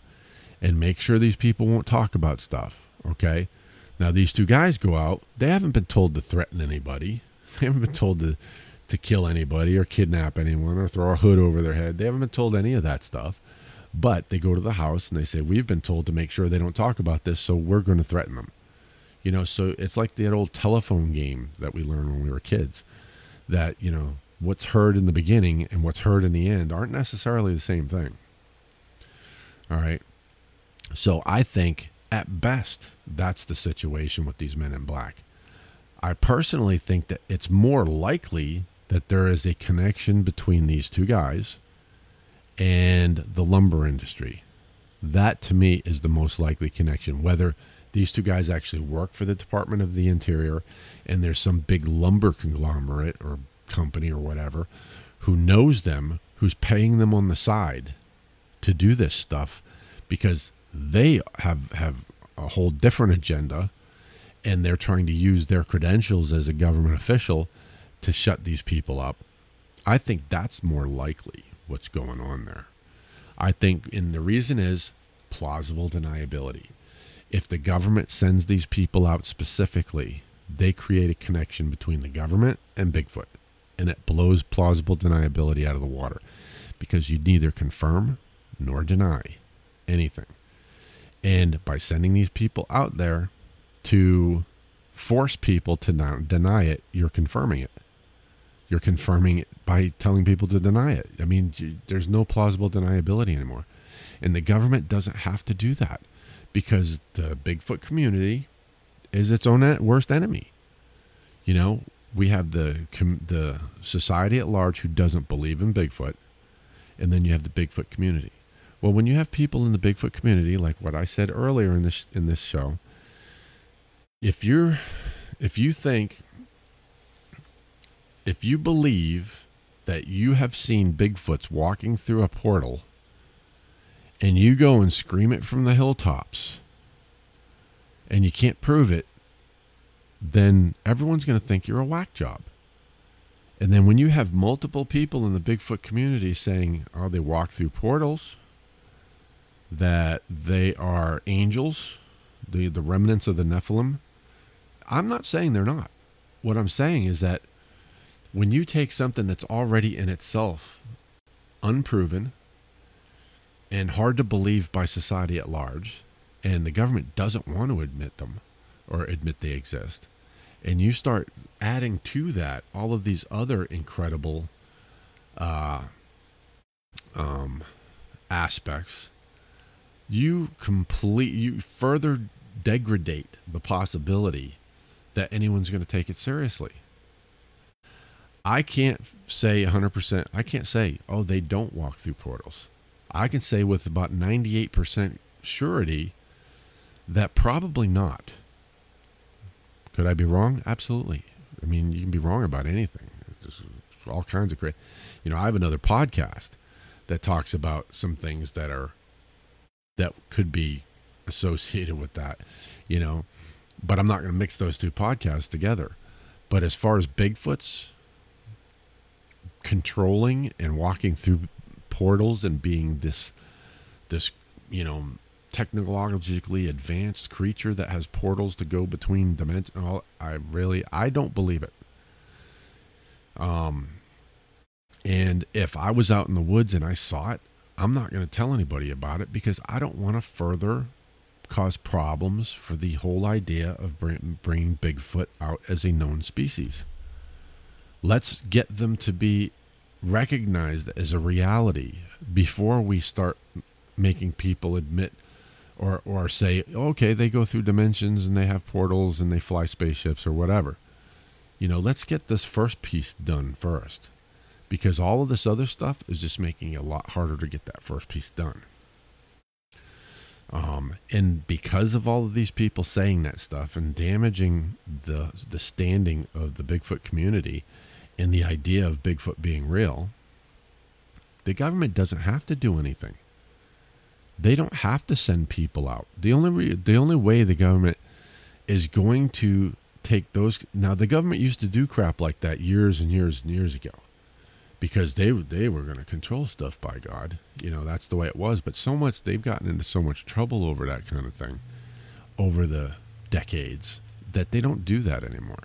[0.62, 2.80] and make sure these people won't talk about stuff.
[3.06, 3.48] Okay.
[4.00, 5.22] Now these two guys go out.
[5.36, 7.20] They haven't been told to threaten anybody.
[7.60, 8.36] They haven't been told to
[8.88, 11.98] to kill anybody or kidnap anyone or throw a hood over their head.
[11.98, 13.40] They haven't been told any of that stuff.
[13.98, 16.48] But they go to the house and they say, "We've been told to make sure
[16.48, 18.50] they don't talk about this, so we're going to threaten them."
[19.22, 22.40] You know, so it's like that old telephone game that we learned when we were
[22.40, 22.84] kids.
[23.48, 26.92] That you know, what's heard in the beginning and what's heard in the end aren't
[26.92, 28.18] necessarily the same thing.
[29.70, 30.02] All right.
[30.94, 35.22] So I think at best that's the situation with these men in black.
[36.02, 41.06] I personally think that it's more likely that there is a connection between these two
[41.06, 41.58] guys
[42.58, 44.42] and the lumber industry.
[45.02, 47.22] That to me is the most likely connection.
[47.22, 47.54] Whether
[47.92, 50.62] these two guys actually work for the Department of the Interior
[51.06, 53.38] and there's some big lumber conglomerate or
[53.68, 54.66] company or whatever
[55.20, 57.94] who knows them, who's paying them on the side
[58.60, 59.62] to do this stuff
[60.08, 62.04] because they have have
[62.36, 63.70] a whole different agenda
[64.44, 67.48] and they're trying to use their credentials as a government official
[68.02, 69.16] to shut these people up.
[69.86, 72.66] I think that's more likely what's going on there.
[73.38, 74.92] I think and the reason is
[75.30, 76.66] plausible deniability.
[77.30, 82.58] If the government sends these people out specifically, they create a connection between the government
[82.76, 83.26] and Bigfoot
[83.78, 86.20] and it blows plausible deniability out of the water
[86.78, 88.18] because you neither confirm
[88.58, 89.22] nor deny
[89.86, 90.26] anything.
[91.22, 93.30] And by sending these people out there
[93.84, 94.44] to
[94.92, 97.70] force people to not deny it, you're confirming it.
[98.68, 101.10] You're confirming it by telling people to deny it.
[101.20, 103.64] I mean, there's no plausible deniability anymore.
[104.20, 106.00] And the government doesn't have to do that
[106.52, 108.48] because the Bigfoot community
[109.12, 110.52] is its own worst enemy.
[111.44, 111.82] You know,
[112.14, 116.14] we have the the society at large who doesn't believe in Bigfoot,
[116.98, 118.32] and then you have the Bigfoot community.
[118.80, 121.82] Well, when you have people in the Bigfoot community, like what I said earlier in
[121.82, 122.78] this in this show,
[124.20, 124.80] if you're
[125.38, 126.20] if you think
[128.26, 129.46] if you believe
[129.86, 132.82] that you have seen Bigfoots walking through a portal
[134.20, 136.58] and you go and scream it from the hilltops
[138.10, 139.06] and you can't prove it,
[140.20, 142.40] then everyone's going to think you're a whack job.
[143.60, 147.50] And then when you have multiple people in the Bigfoot community saying, oh, they walk
[147.50, 148.36] through portals,
[149.70, 151.94] that they are angels,
[152.46, 153.98] the, the remnants of the Nephilim,
[154.88, 155.90] I'm not saying they're not.
[156.42, 157.42] What I'm saying is that
[158.36, 160.78] when you take something that's already in itself
[161.62, 162.32] unproven
[163.70, 166.02] and hard to believe by society at large,
[166.44, 168.40] and the government doesn't want to admit them
[168.90, 170.06] or admit they exist,
[170.62, 171.30] and you start
[171.62, 174.50] adding to that all of these other incredible
[175.38, 175.84] uh,
[177.14, 177.64] um,
[178.30, 179.08] aspects,
[180.10, 182.20] you complete you further
[182.62, 184.56] degrade the possibility
[185.14, 186.72] that anyone's going to take it seriously.
[188.46, 190.26] I can't say 100%.
[190.32, 192.68] I can't say, oh, they don't walk through portals.
[193.10, 196.14] I can say with about 98% surety
[197.08, 198.30] that probably not.
[199.92, 200.62] Could I be wrong?
[200.64, 201.24] Absolutely.
[201.60, 203.10] I mean, you can be wrong about anything.
[203.42, 203.62] There's
[204.06, 204.76] all kinds of great.
[205.24, 206.50] You know, I have another podcast
[207.08, 208.92] that talks about some things that are
[209.96, 210.84] that could be
[211.26, 212.38] associated with that,
[212.86, 213.24] you know,
[213.82, 215.96] but I'm not going to mix those two podcasts together.
[216.48, 217.86] But as far as Bigfoot's
[219.66, 221.40] controlling and walking through
[221.90, 223.32] portals and being this
[224.10, 224.30] this
[224.70, 225.06] you know
[225.50, 231.64] technologically advanced creature that has portals to go between dimensions i really i don't believe
[231.64, 231.72] it.
[233.36, 233.88] Um
[235.04, 237.40] and if i was out in the woods and i saw it
[237.76, 240.86] i'm not going to tell anybody about it because i don't want to further
[241.48, 246.84] cause problems for the whole idea of bringing bigfoot out as a known species
[248.06, 249.50] let's get them to be
[250.02, 251.96] recognized as a reality
[252.32, 253.36] before we start
[253.96, 255.12] making people admit
[255.78, 259.66] or or say okay they go through dimensions and they have portals and they fly
[259.66, 260.76] spaceships or whatever.
[261.58, 264.08] You know let's get this first piece done first
[264.68, 267.64] because all of this other stuff is just making it a lot harder to get
[267.66, 268.62] that first piece done.
[270.50, 275.58] Um, and because of all of these people saying that stuff and damaging the the
[275.58, 277.64] standing of the Bigfoot community
[278.18, 280.10] and the idea of Bigfoot being real,
[281.44, 283.14] the government doesn't have to do anything.
[284.38, 286.06] They don't have to send people out.
[286.18, 287.96] The only re- the only way the government
[288.66, 293.00] is going to take those now the government used to do crap like that years
[293.00, 293.90] and years and years ago
[294.78, 298.28] because they they were going to control stuff by god you know that's the way
[298.28, 301.34] it was but so much they've gotten into so much trouble over that kind of
[301.34, 301.58] thing
[302.38, 302.92] over the
[303.30, 303.98] decades
[304.30, 305.64] that they don't do that anymore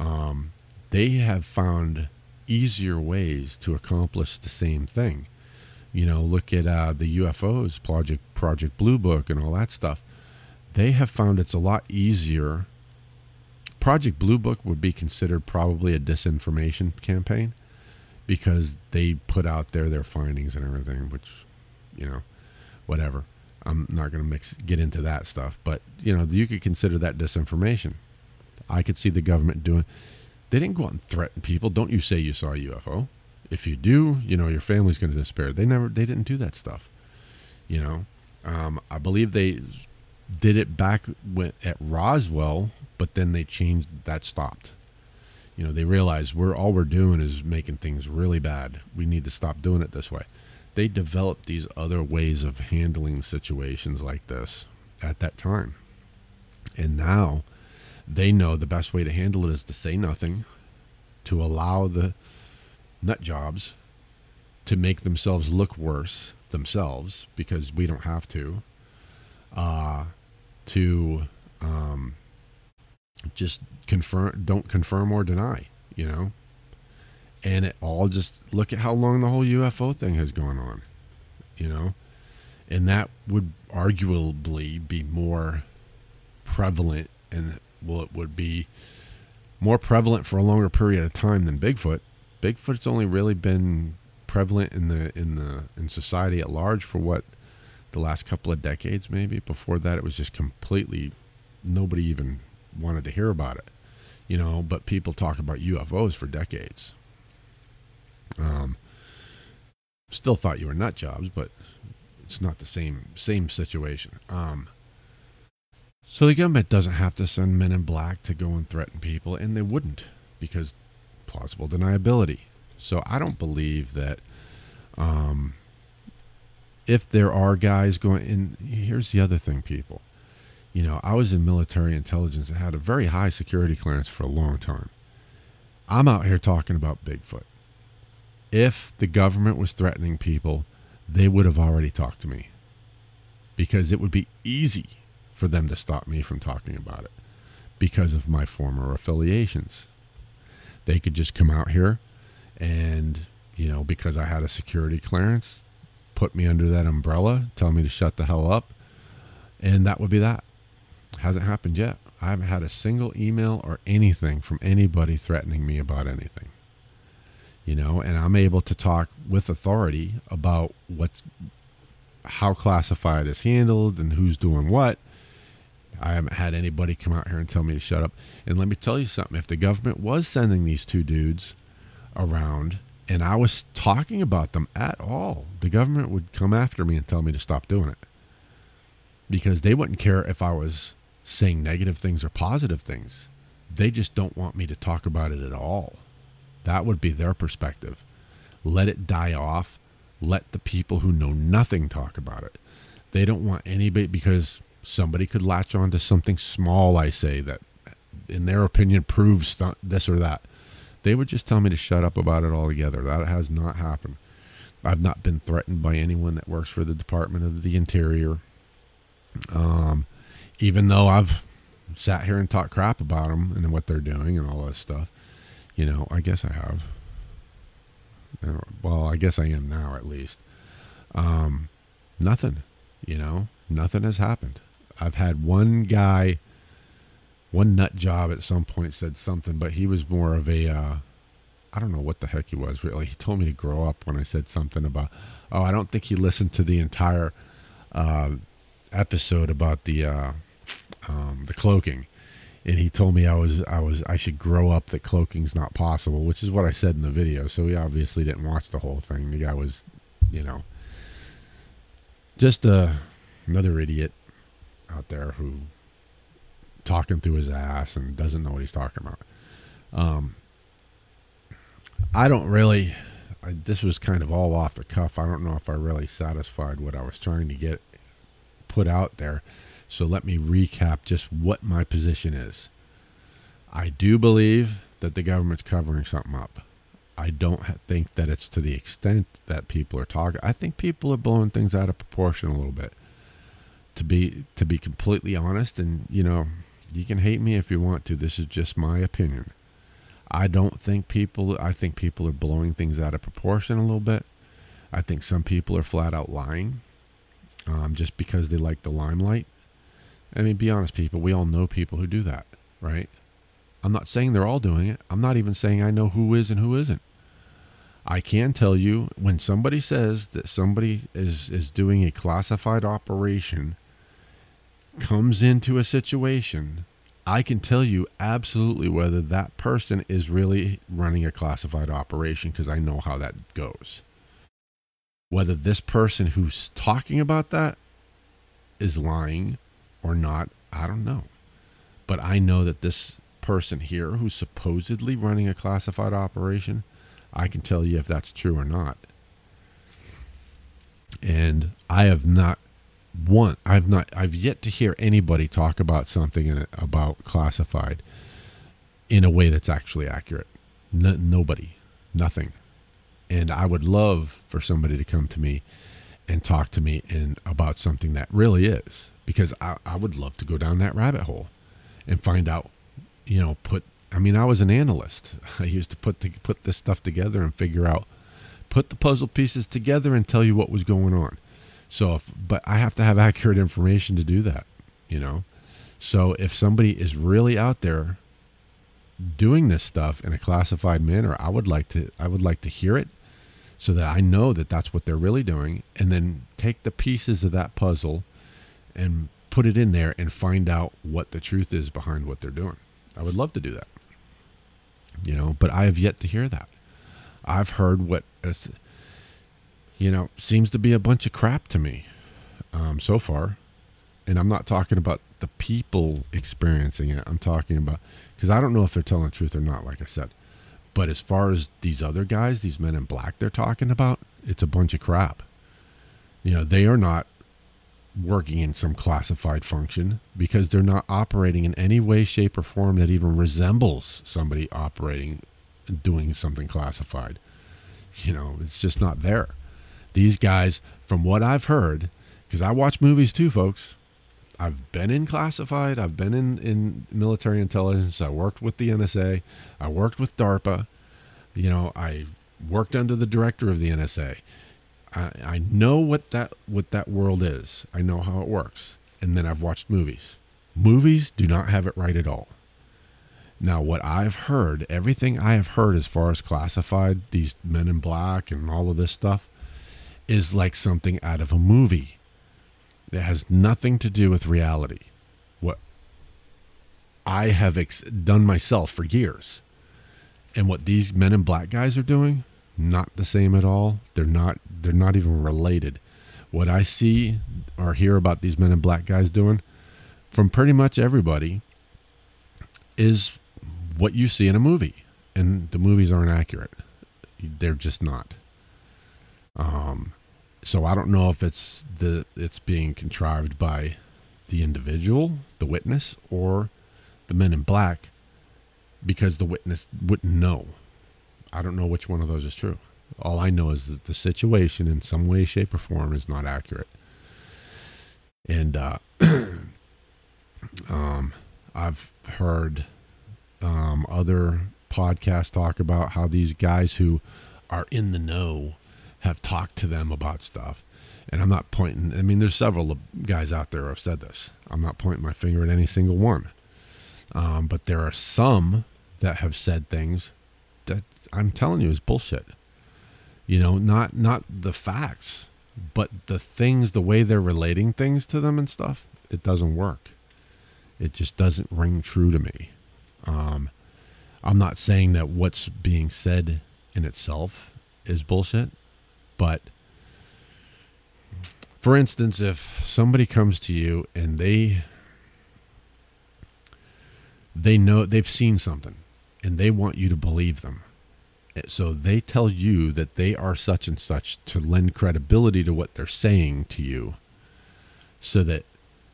[0.00, 0.50] um,
[0.90, 2.08] they have found
[2.46, 5.26] easier ways to accomplish the same thing
[5.92, 10.00] you know look at uh, the ufos project project blue book and all that stuff
[10.74, 12.66] they have found it's a lot easier
[13.80, 17.54] project blue book would be considered probably a disinformation campaign
[18.30, 21.32] because they put out there their findings and everything, which,
[21.96, 22.22] you know,
[22.86, 23.24] whatever.
[23.66, 26.96] I'm not going to mix get into that stuff, but you know, you could consider
[26.98, 27.94] that disinformation.
[28.68, 29.84] I could see the government doing.
[30.50, 31.70] They didn't go out and threaten people.
[31.70, 33.08] Don't you say you saw a UFO?
[33.50, 35.52] If you do, you know your family's going to despair.
[35.52, 35.88] They never.
[35.88, 36.88] They didn't do that stuff.
[37.68, 38.04] You know,
[38.44, 39.60] um, I believe they
[40.40, 41.02] did it back
[41.34, 43.88] when, at Roswell, but then they changed.
[44.04, 44.72] That stopped
[45.60, 49.24] you know they realized we're all we're doing is making things really bad we need
[49.24, 50.22] to stop doing it this way
[50.74, 54.64] they developed these other ways of handling situations like this
[55.02, 55.74] at that time
[56.78, 57.42] and now
[58.14, 60.44] they know the best way to handle it is to say nothing
[61.24, 62.12] to allow the
[63.02, 63.72] nut jobs
[64.64, 68.62] to make themselves look worse themselves because we don't have to
[69.54, 70.04] uh
[70.66, 71.22] to
[71.60, 72.14] um
[73.34, 76.32] just confirm don't confirm or deny you know?
[77.42, 80.82] And it all just look at how long the whole ufo thing has gone on
[81.56, 81.94] you know?
[82.68, 85.62] And that would arguably be more
[86.44, 88.66] prevalent and well it would be
[89.60, 92.00] more prevalent for a longer period of time than bigfoot
[92.42, 93.94] bigfoot's only really been
[94.26, 97.24] prevalent in the in the in society at large for what
[97.92, 99.40] the last couple of decades, maybe.
[99.40, 101.12] Before that, it was just completely
[101.64, 102.40] nobody even
[102.78, 103.68] wanted to hear about it,
[104.28, 104.62] you know.
[104.62, 106.92] But people talk about UFOs for decades.
[108.38, 108.76] Um,
[110.10, 111.50] still thought you were nut jobs, but
[112.24, 114.20] it's not the same same situation.
[114.28, 114.68] Um,
[116.12, 119.36] so the government doesn't have to send men in black to go and threaten people,
[119.36, 120.04] and they wouldn't
[120.40, 120.74] because
[121.26, 122.40] plausible deniability.
[122.78, 124.18] So I don't believe that.
[124.98, 125.54] Um,
[126.90, 130.00] if there are guys going, and here's the other thing, people.
[130.72, 134.24] You know, I was in military intelligence and had a very high security clearance for
[134.24, 134.88] a long time.
[135.88, 137.44] I'm out here talking about Bigfoot.
[138.50, 140.64] If the government was threatening people,
[141.08, 142.48] they would have already talked to me
[143.54, 144.86] because it would be easy
[145.40, 147.10] for them to stop me from talking about it
[147.78, 149.86] because of my former affiliations.
[150.84, 151.98] They could just come out here
[152.58, 153.20] and,
[153.56, 155.60] you know, because I had a security clearance,
[156.14, 158.68] put me under that umbrella, tell me to shut the hell up,
[159.62, 160.44] and that would be that.
[161.20, 161.96] Hasn't happened yet.
[162.20, 166.50] I haven't had a single email or anything from anybody threatening me about anything.
[167.64, 171.22] You know, and I'm able to talk with authority about what's
[172.24, 174.98] how classified is handled and who's doing what.
[176.00, 178.12] I haven't had anybody come out here and tell me to shut up.
[178.46, 181.54] And let me tell you something if the government was sending these two dudes
[182.16, 186.96] around and I was talking about them at all, the government would come after me
[186.96, 187.98] and tell me to stop doing it.
[189.28, 193.26] Because they wouldn't care if I was saying negative things or positive things.
[193.74, 195.94] They just don't want me to talk about it at all.
[196.64, 198.02] That would be their perspective.
[198.64, 199.78] Let it die off.
[200.20, 202.58] Let the people who know nothing talk about it.
[203.12, 207.60] They don't want anybody because somebody could latch on to something small I say that,
[208.28, 210.42] in their opinion, proves this or that.
[211.02, 213.02] They would just tell me to shut up about it altogether.
[213.02, 214.16] That has not happened.
[214.84, 218.38] I've not been threatened by anyone that works for the Department of the Interior.
[219.50, 220.06] Um,
[220.58, 221.42] even though I've
[221.96, 225.10] sat here and talked crap about them and what they're doing and all that stuff,
[225.76, 226.82] you know, I guess I have.
[228.82, 230.38] Well, I guess I am now at least.
[231.14, 231.68] Um,
[232.18, 232.62] nothing,
[233.04, 234.60] you know, nothing has happened.
[235.00, 236.38] I've had one guy,
[237.50, 240.94] one nut job at some point said something, but he was more of a, uh,
[241.72, 243.06] I don't know what the heck he was really.
[243.06, 245.10] He told me to grow up when I said something about,
[245.50, 247.32] oh, I don't think he listened to the entire
[247.92, 248.32] uh,
[248.92, 250.32] episode about the uh,
[251.08, 252.06] um, the cloaking,
[252.64, 255.74] and he told me I was I was I should grow up that cloaking's not
[255.74, 257.46] possible, which is what I said in the video.
[257.46, 259.30] So he obviously didn't watch the whole thing.
[259.30, 259.84] The guy was,
[260.30, 260.62] you know,
[262.36, 262.92] just uh,
[263.46, 264.12] another idiot
[264.94, 265.54] out there who
[266.84, 269.18] talking through his ass and doesn't know what he's talking about.
[269.92, 270.36] Um,
[272.14, 272.94] I don't really.
[273.42, 275.18] I, this was kind of all off the cuff.
[275.18, 277.80] I don't know if I really satisfied what I was trying to get
[278.68, 279.42] put out there.
[279.88, 282.68] So let me recap just what my position is.
[283.72, 286.60] I do believe that the government's covering something up.
[287.16, 290.40] I don't think that it's to the extent that people are talking.
[290.42, 292.92] I think people are blowing things out of proportion a little bit.
[293.96, 296.46] To be to be completely honest, and you know,
[296.92, 298.16] you can hate me if you want to.
[298.16, 299.50] This is just my opinion.
[300.30, 301.56] I don't think people.
[301.60, 304.24] I think people are blowing things out of proportion a little bit.
[304.92, 306.80] I think some people are flat out lying,
[307.66, 309.46] um, just because they like the limelight.
[310.34, 311.20] I mean, be honest, people.
[311.20, 312.46] We all know people who do that,
[312.80, 313.08] right?
[313.82, 315.00] I'm not saying they're all doing it.
[315.10, 317.02] I'm not even saying I know who is and who isn't.
[318.06, 323.76] I can tell you when somebody says that somebody is is doing a classified operation
[324.98, 326.84] comes into a situation,
[327.26, 332.68] I can tell you absolutely whether that person is really running a classified operation because
[332.68, 334.02] I know how that goes.
[335.28, 337.78] Whether this person who's talking about that
[338.80, 339.58] is lying
[340.02, 341.24] or not, I don't know.
[342.06, 346.82] But I know that this person here who's supposedly running a classified operation,
[347.32, 348.98] I can tell you if that's true or not.
[351.22, 352.58] And I have not
[353.26, 358.02] one I've not I've yet to hear anybody talk about something in, about classified
[359.08, 360.46] in a way that's actually accurate.
[360.92, 361.70] nobody,
[362.14, 362.52] nothing.
[363.28, 365.62] And I would love for somebody to come to me
[366.28, 370.36] and talk to me and about something that really is because I, I would love
[370.38, 371.48] to go down that rabbit hole
[372.06, 372.70] and find out,
[373.24, 375.30] you know, put, I mean, I was an analyst.
[375.58, 378.06] I used to put, to, put this stuff together and figure out,
[378.68, 381.38] put the puzzle pieces together and tell you what was going on.
[381.88, 384.66] So, if, but I have to have accurate information to do that,
[385.08, 385.44] you know?
[385.98, 388.16] So if somebody is really out there
[389.36, 392.70] doing this stuff in a classified manner, I would like to, I would like to
[392.70, 393.08] hear it
[393.78, 397.42] so that I know that that's what they're really doing, and then take the pieces
[397.44, 398.24] of that puzzle
[398.94, 402.50] and put it in there and find out what the truth is behind what they're
[402.50, 402.76] doing.
[403.16, 403.88] I would love to do that.
[405.24, 406.68] You know, but I have yet to hear that.
[407.44, 408.24] I've heard what
[409.98, 412.06] you know, seems to be a bunch of crap to me
[412.72, 413.58] um, so far.
[414.26, 417.22] And I'm not talking about the people experiencing it.
[417.26, 418.00] I'm talking about,
[418.36, 420.30] because I don't know if they're telling the truth or not, like I said.
[420.94, 424.62] But as far as these other guys, these men in black they're talking about, it's
[424.62, 425.42] a bunch of crap.
[426.42, 427.26] You know, they are not
[428.20, 432.96] working in some classified function because they're not operating in any way, shape, or form
[432.96, 435.42] that even resembles somebody operating
[436.02, 437.38] doing something classified.
[438.22, 439.50] You know, it's just not there.
[440.12, 442.10] These guys, from what I've heard,
[442.46, 443.94] because I watch movies too, folks.
[444.58, 445.98] I've been in classified.
[445.98, 448.20] I've been in, in military intelligence.
[448.20, 449.40] I worked with the NSA.
[449.80, 450.86] I worked with DARPA.
[451.54, 452.26] You know, I
[452.68, 454.36] worked under the director of the NSA.
[455.14, 457.86] I, I know what that what that world is.
[457.92, 458.96] I know how it works.
[459.20, 460.36] And then I've watched movies.
[460.74, 462.48] Movies do not have it right at all.
[463.60, 467.98] Now, what I've heard, everything I have heard as far as classified, these men in
[467.98, 469.46] black and all of this stuff,
[470.26, 472.16] is like something out of a movie.
[473.12, 475.00] It has nothing to do with reality.
[475.60, 475.78] What
[477.26, 479.60] I have ex- done myself for years.
[480.56, 482.44] And what these men in black guys are doing,
[482.76, 484.00] not the same at all.
[484.14, 485.98] They're not they're not even related.
[486.50, 487.38] What I see
[487.78, 489.60] or hear about these men in black guys doing
[490.30, 491.60] from pretty much everybody
[492.96, 493.32] is
[493.96, 495.04] what you see in a movie.
[495.34, 496.72] And the movies aren't accurate.
[497.42, 498.34] They're just not.
[499.56, 500.12] Um
[500.62, 503.96] so I don't know if it's the it's being contrived by
[504.48, 506.68] the individual, the witness, or
[507.28, 508.10] the men in black
[509.04, 510.66] because the witness wouldn't know.
[511.52, 512.78] I don't know which one of those is true.
[513.20, 516.46] All I know is that the situation in some way, shape, or form is not
[516.46, 516.86] accurate.
[518.48, 518.98] And uh,
[520.88, 521.32] um,
[521.74, 522.84] I've heard
[523.60, 527.20] um, other podcasts talk about how these guys who
[527.68, 528.74] are in the know
[529.20, 530.82] have talked to them about stuff.
[531.28, 534.50] And I'm not pointing, I mean, there's several guys out there who have said this.
[534.68, 536.48] I'm not pointing my finger at any single one.
[537.32, 538.84] Um, but there are some
[539.20, 540.30] that have said things
[540.90, 542.46] that I'm telling you is bullshit.
[543.46, 545.46] You know, not not the facts,
[545.94, 550.10] but the things, the way they're relating things to them and stuff, it doesn't work.
[550.98, 552.70] It just doesn't ring true to me.
[553.24, 553.70] Um,
[554.44, 556.60] I'm not saying that what's being said
[556.94, 557.70] in itself
[558.04, 558.70] is bullshit,
[559.38, 559.62] but
[561.80, 564.84] for instance, if somebody comes to you and they
[567.54, 568.96] they know they've seen something
[569.42, 570.82] and they want you to believe them.
[571.56, 575.74] Eh, so they tell you that they are such and such to lend credibility to
[575.74, 577.14] what they're saying to you
[578.20, 578.64] so that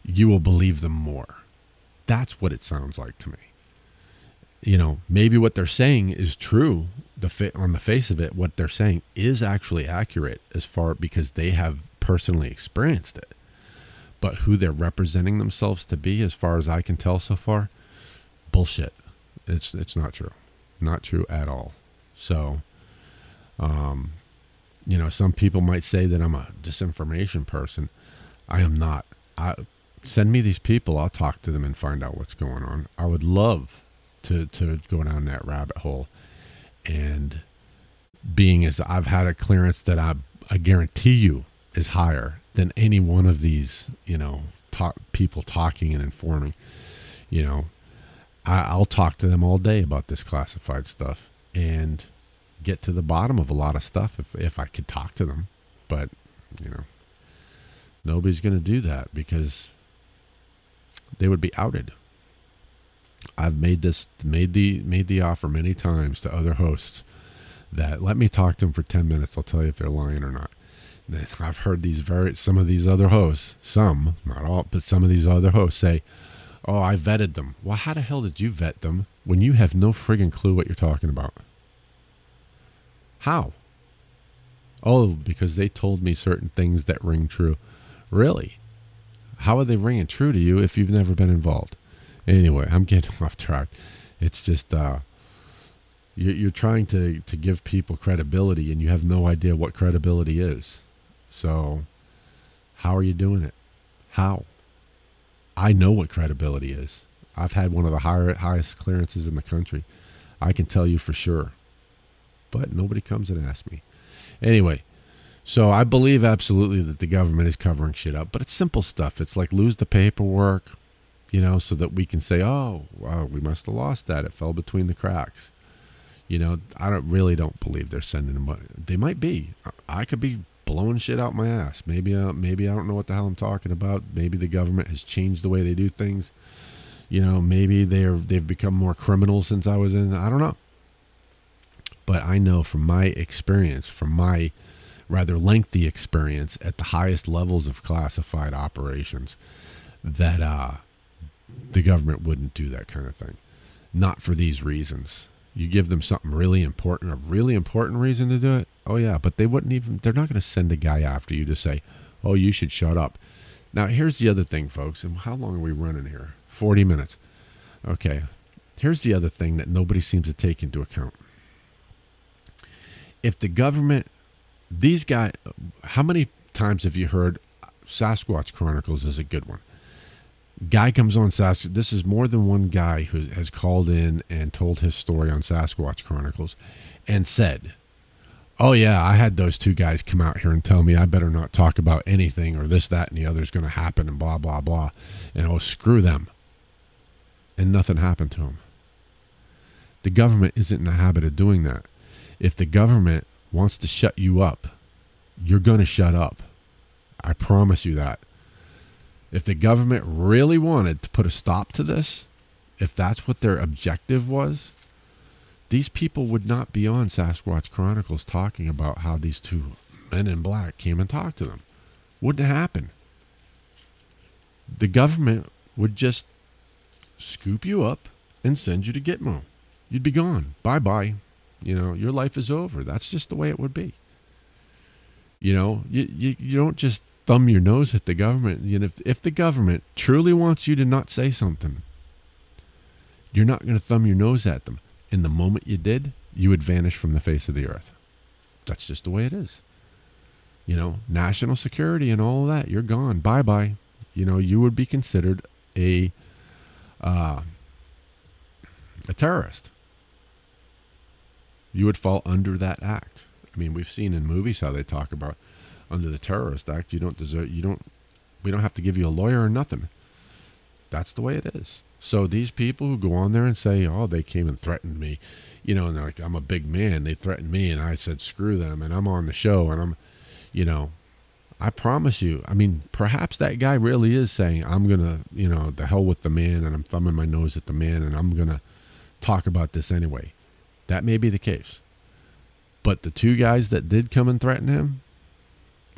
[0.05, 1.37] you will believe them more.
[2.07, 3.37] That's what it sounds like to me.
[4.62, 6.87] You know, maybe what they're saying is true.
[7.16, 11.33] The on the face of it, what they're saying is actually accurate as far because
[11.33, 13.33] they have personally experienced it.
[14.20, 17.68] But who they're representing themselves to be, as far as I can tell so far,
[18.51, 18.93] bullshit.
[19.47, 20.32] It's it's not true,
[20.80, 21.72] not true at all.
[22.16, 22.62] So,
[23.59, 24.12] um,
[24.86, 27.88] you know, some people might say that I'm a disinformation person.
[28.49, 29.07] I am not.
[29.36, 29.55] I
[30.05, 30.99] send me these people.
[30.99, 32.86] I'll talk to them and find out what's going on.
[32.97, 33.80] I would love
[34.22, 36.09] to to go down that rabbit hole,
[36.84, 37.40] and
[38.34, 40.14] being as I've had a clearance that I
[40.51, 41.44] I guarantee you
[41.74, 46.55] is higher than any one of these you know talk, people talking and informing.
[47.28, 47.64] You know,
[48.47, 52.05] I, I'll talk to them all day about this classified stuff and
[52.62, 55.26] get to the bottom of a lot of stuff if, if I could talk to
[55.26, 55.49] them.
[55.88, 56.11] But,
[56.62, 56.84] you know,
[58.05, 59.72] nobody's going to do that because
[61.18, 61.92] they would be outed.
[63.36, 67.03] I've made this made the made the offer many times to other hosts
[67.72, 69.36] that let me talk to them for 10 minutes.
[69.36, 70.51] I'll tell you if they're lying or not.
[71.09, 75.03] And I've heard these very some of these other hosts, some, not all, but some
[75.03, 76.03] of these other hosts say,
[76.67, 77.55] Oh, I vetted them.
[77.62, 80.67] Well, how the hell did you vet them when you have no friggin' clue what
[80.67, 81.35] you're talking about?
[83.21, 83.53] How?
[84.83, 87.57] Oh, because they told me certain things that ring true.
[88.11, 88.59] Really?
[89.39, 91.77] How are they ringing true to you if you've never been involved?
[92.27, 93.69] Anyway, I'm getting off track.
[94.21, 95.01] It's just uh,
[96.17, 100.41] you're, you're trying to, to give people credibility and you have no idea what credibility
[100.41, 100.79] is.
[101.31, 101.83] So,
[102.77, 103.55] how are you doing it?
[104.12, 104.45] How?
[105.57, 107.03] I know what credibility is.
[107.37, 109.85] I've had one of the higher, highest clearances in the country.
[110.41, 111.53] I can tell you for sure.
[112.51, 113.83] But nobody comes and asks me.
[114.43, 114.83] Anyway,
[115.45, 119.21] so I believe absolutely that the government is covering shit up, but it's simple stuff.
[119.21, 120.73] It's like lose the paperwork,
[121.31, 124.25] you know, so that we can say, "Oh, wow, we must have lost that.
[124.25, 125.51] It fell between the cracks."
[126.29, 128.45] You know, I don't really don't believe they're sending them.
[128.45, 128.67] money.
[128.77, 129.51] They might be.
[129.89, 131.83] I could be blowing shit out my ass.
[131.87, 134.03] Maybe, uh, maybe I don't know what the hell I'm talking about.
[134.12, 136.33] Maybe the government has changed the way they do things.
[137.09, 140.12] You know, maybe they're they've become more criminal since I was in.
[140.12, 140.57] I don't know.
[142.05, 144.51] But I know from my experience, from my
[145.09, 149.37] rather lengthy experience at the highest levels of classified operations,
[150.03, 150.73] that uh,
[151.71, 153.37] the government wouldn't do that kind of thing.
[153.95, 155.27] Not for these reasons.
[155.57, 158.69] You give them something really important, a really important reason to do it.
[158.87, 160.01] Oh yeah, but they wouldn't even.
[160.03, 161.81] They're not going to send a guy after you to say,
[162.23, 163.19] "Oh, you should shut up."
[163.73, 165.03] Now here's the other thing, folks.
[165.03, 166.35] And how long are we running here?
[166.47, 167.17] Forty minutes.
[167.89, 168.25] Okay.
[168.79, 171.15] Here's the other thing that nobody seems to take into account.
[173.23, 174.09] If the government,
[174.71, 175.33] these guys,
[175.85, 177.39] how many times have you heard
[177.87, 179.61] Sasquatch Chronicles is a good one?
[180.71, 181.75] Guy comes on Sasquatch.
[181.75, 185.43] This is more than one guy who has called in and told his story on
[185.43, 186.57] Sasquatch Chronicles
[187.07, 187.75] and said,
[188.59, 191.29] Oh, yeah, I had those two guys come out here and tell me I better
[191.29, 194.19] not talk about anything or this, that, and the other is going to happen and
[194.19, 194.91] blah, blah, blah.
[195.35, 196.29] And oh, screw them.
[197.59, 198.59] And nothing happened to him.
[200.05, 201.85] The government isn't in the habit of doing that.
[202.41, 204.69] If the government wants to shut you up,
[205.43, 206.43] you're going to shut up.
[207.23, 208.21] I promise you that.
[209.33, 212.24] If the government really wanted to put a stop to this,
[212.79, 214.70] if that's what their objective was,
[215.68, 219.72] these people would not be on Sasquatch Chronicles talking about how these two
[220.12, 221.62] men in black came and talked to them.
[222.20, 222.91] Wouldn't happen.
[224.79, 226.24] The government would just
[227.18, 228.09] scoop you up
[228.45, 229.43] and send you to Gitmo.
[229.91, 230.55] You'd be gone.
[230.62, 231.14] Bye bye.
[231.62, 232.85] You know, your life is over.
[232.85, 233.95] That's just the way it would be.
[235.41, 238.64] You know, you, you, you don't just thumb your nose at the government.
[238.64, 241.83] Know, if, if the government truly wants you to not say something,
[243.33, 244.81] you're not going to thumb your nose at them.
[245.11, 247.91] And the moment you did, you would vanish from the face of the earth.
[248.64, 249.61] That's just the way it is.
[250.66, 253.20] You know, national security and all that, you're gone.
[253.20, 253.74] Bye bye.
[254.14, 255.43] You know, you would be considered
[255.77, 256.11] a
[257.01, 257.43] uh,
[259.09, 259.70] a terrorist.
[261.72, 263.24] You would fall under that act.
[263.55, 265.37] I mean, we've seen in movies how they talk about
[265.91, 267.82] under the terrorist act you don't deserve you don't
[268.43, 269.89] we don't have to give you a lawyer or nothing.
[270.91, 271.80] That's the way it is.
[271.99, 275.18] So these people who go on there and say oh they came and threatened me
[275.64, 278.20] you know and they're like i'm a big man they threatened me and i said
[278.20, 279.97] screw them and i'm on the show and i'm
[280.53, 280.91] you know
[281.61, 285.72] i promise you i mean perhaps that guy really is saying i'm gonna you know
[285.72, 288.37] the hell with the man and i'm thumbing my nose at the man and i'm
[288.37, 288.61] gonna
[289.20, 290.32] talk about this anyway.
[290.87, 291.80] That may be the case.
[292.82, 295.01] But the two guys that did come and threaten him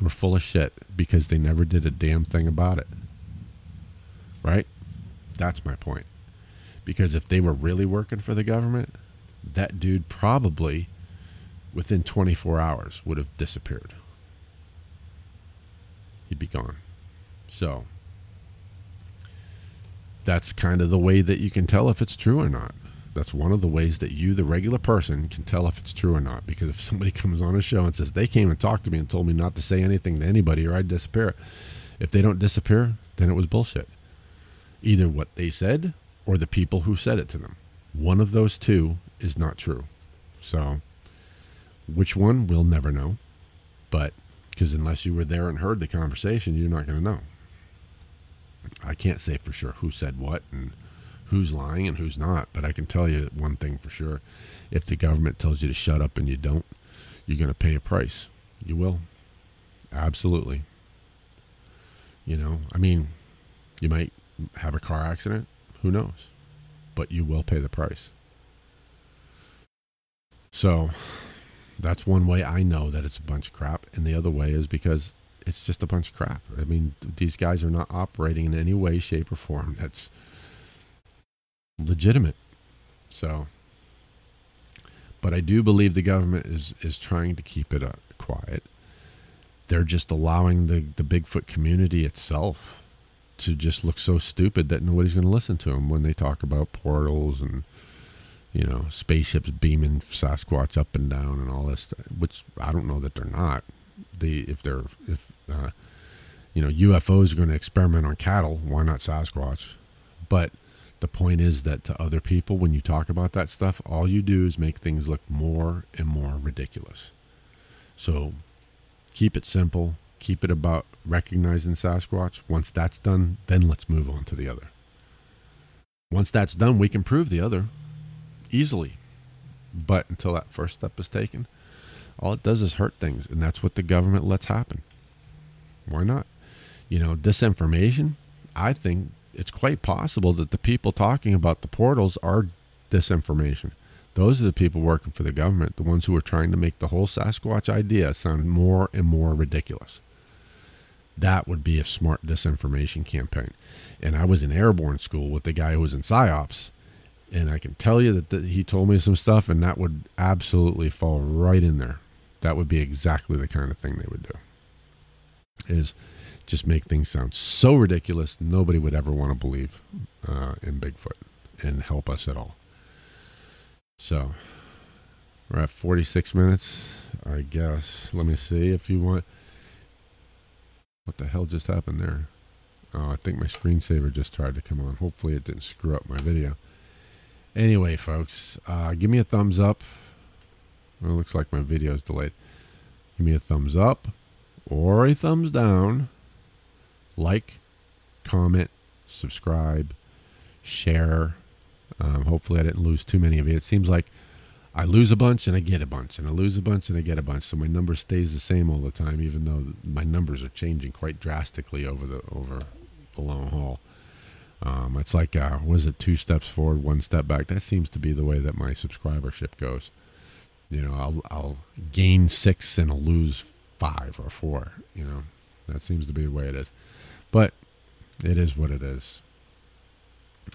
[0.01, 2.87] were full of shit because they never did a damn thing about it.
[4.43, 4.67] Right?
[5.37, 6.05] That's my point.
[6.85, 8.95] Because if they were really working for the government,
[9.43, 10.87] that dude probably
[11.73, 13.93] within 24 hours would have disappeared.
[16.29, 16.77] He'd be gone.
[17.47, 17.85] So
[20.25, 22.73] that's kind of the way that you can tell if it's true or not.
[23.13, 26.15] That's one of the ways that you, the regular person, can tell if it's true
[26.15, 26.45] or not.
[26.45, 28.97] Because if somebody comes on a show and says they came and talked to me
[28.97, 31.35] and told me not to say anything to anybody or I'd disappear,
[31.99, 33.89] if they don't disappear, then it was bullshit.
[34.81, 35.93] Either what they said
[36.25, 37.55] or the people who said it to them.
[37.93, 39.85] One of those two is not true.
[40.41, 40.81] So,
[41.93, 43.17] which one, we'll never know.
[43.89, 44.13] But,
[44.51, 47.19] because unless you were there and heard the conversation, you're not going to know.
[48.83, 50.71] I can't say for sure who said what and
[51.29, 52.49] who's lying and who's not.
[52.53, 54.21] But I can tell you one thing for sure.
[54.71, 56.65] If the government tells you to shut up and you don't,
[57.25, 58.27] you're going to pay a price.
[58.63, 58.99] You will.
[59.91, 60.63] Absolutely.
[62.25, 63.09] You know, I mean,
[63.79, 64.13] you might
[64.57, 65.47] have a car accident.
[65.81, 66.27] Who knows?
[66.95, 68.09] But you will pay the price.
[70.51, 70.89] So
[71.79, 73.85] that's one way I know that it's a bunch of crap.
[73.93, 75.13] And the other way is because
[75.47, 76.41] it's just a bunch of crap.
[76.59, 80.09] I mean, these guys are not operating in any way, shape, or form that's
[81.83, 82.35] legitimate.
[83.09, 83.47] So,
[85.21, 88.63] but I do believe the government is is trying to keep it uh, quiet.
[89.67, 92.81] They're just allowing the the Bigfoot community itself
[93.39, 96.43] to just look so stupid that nobody's going to listen to them when they talk
[96.43, 97.63] about portals and
[98.51, 101.87] you know spaceships beaming Sasquatch up and down and all this.
[102.17, 103.63] Which I don't know that they're not.
[104.17, 105.69] They if they're if uh,
[106.53, 109.73] you know UFOs are going to experiment on cattle, why not Sasquatch?
[110.27, 110.51] But
[110.99, 114.21] the point is that to other people, when you talk about that stuff, all you
[114.21, 117.11] do is make things look more and more ridiculous.
[117.95, 118.33] So
[119.13, 119.95] keep it simple.
[120.19, 122.39] Keep it about recognizing Sasquatch.
[122.47, 124.67] Once that's done, then let's move on to the other.
[126.11, 127.65] Once that's done, we can prove the other
[128.51, 128.97] easily.
[129.73, 131.47] But until that first step is taken,
[132.17, 133.27] all it does is hurt things.
[133.27, 134.81] And that's what the government lets happen.
[135.87, 136.25] Why not?
[136.89, 138.13] You know, disinformation,
[138.55, 142.47] I think it's quite possible that the people talking about the portals are
[142.91, 143.71] disinformation.
[144.15, 146.77] Those are the people working for the government, the ones who are trying to make
[146.79, 150.01] the whole Sasquatch idea sound more and more ridiculous.
[151.17, 153.51] That would be a smart disinformation campaign.
[154.01, 156.71] And I was in airborne school with the guy who was in PSYOPs.
[157.31, 160.03] And I can tell you that th- he told me some stuff, and that would
[160.17, 161.99] absolutely fall right in there.
[162.41, 165.73] That would be exactly the kind of thing they would do.
[165.73, 165.93] Is
[166.49, 169.79] just make things sound so ridiculous nobody would ever want to believe
[170.27, 171.13] uh, in Bigfoot
[171.61, 172.55] and help us at all.
[173.99, 174.31] So
[175.49, 176.77] we're at 46 minutes,
[177.23, 178.13] I guess.
[178.13, 179.25] Let me see if you want.
[181.05, 182.27] What the hell just happened there?
[182.95, 184.95] Oh, I think my screensaver just tried to come on.
[184.95, 186.55] Hopefully, it didn't screw up my video.
[187.55, 189.83] Anyway, folks, uh, give me a thumbs up.
[190.99, 192.31] Well, it looks like my video is delayed.
[193.17, 194.07] Give me a thumbs up
[194.67, 196.09] or a thumbs down.
[197.19, 197.55] Like,
[198.23, 198.69] comment,
[199.07, 199.93] subscribe,
[200.63, 201.35] share.
[201.99, 203.55] Um, hopefully, I didn't lose too many of you.
[203.55, 204.05] It seems like
[204.73, 206.97] I lose a bunch and I get a bunch, and I lose a bunch and
[206.97, 207.43] I get a bunch.
[207.43, 210.93] So my number stays the same all the time, even though my numbers are changing
[210.93, 212.63] quite drastically over the over
[213.15, 213.79] the long haul.
[214.61, 217.47] Um, it's like uh, was it two steps forward, one step back?
[217.47, 219.89] That seems to be the way that my subscribership goes.
[220.69, 221.57] You know, I'll I'll
[221.91, 223.43] gain six and I'll lose
[223.79, 224.73] five or four.
[224.93, 225.23] You know,
[225.67, 226.71] that seems to be the way it is.
[228.23, 229.19] It is what it is.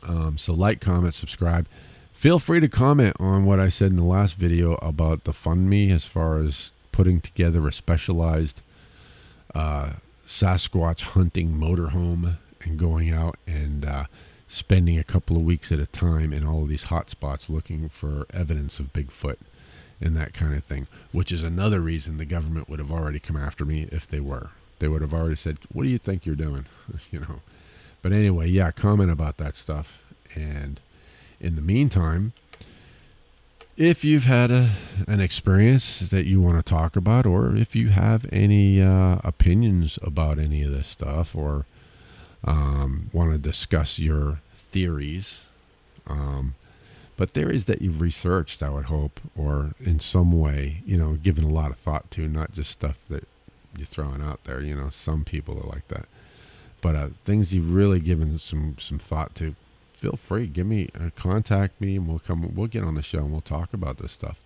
[0.03, 1.67] Um, so like, comment, subscribe.
[2.13, 5.69] Feel free to comment on what I said in the last video about the fund
[5.69, 8.61] me as far as putting together a specialized
[9.55, 9.95] uh,
[10.27, 14.05] Sasquatch hunting motorhome and going out and uh,
[14.49, 17.89] spending a couple of weeks at a time in all of these hot spots looking
[17.89, 19.37] for evidence of Bigfoot
[20.01, 23.37] and that kind of thing, which is another reason the government would have already come
[23.37, 24.51] after me if they were.
[24.79, 26.67] They would have already said, "What do you think you're doing?"
[27.11, 27.41] you know.
[28.05, 29.99] But anyway, yeah, comment about that stuff.
[30.35, 30.79] And
[31.41, 32.35] in the meantime,
[33.79, 34.73] if you've had a,
[35.09, 39.99] an experience that you want to talk about, or if you have any uh, opinions
[40.03, 41.65] about any of this stuff, or
[42.45, 44.41] um, want to discuss your
[44.71, 45.41] theories,
[46.07, 46.57] um,
[47.17, 51.43] but theories that you've researched, I would hope, or in some way, you know, given
[51.45, 53.27] a lot of thought to, not just stuff that
[53.79, 54.61] you're throwing out there.
[54.61, 56.05] You know, some people are like that,
[56.85, 59.57] but uh, things you've really given some some thought to.
[59.95, 62.55] Feel free, give me uh, contact me, and we'll come.
[62.55, 64.39] We'll get on the show and we'll talk about this stuff.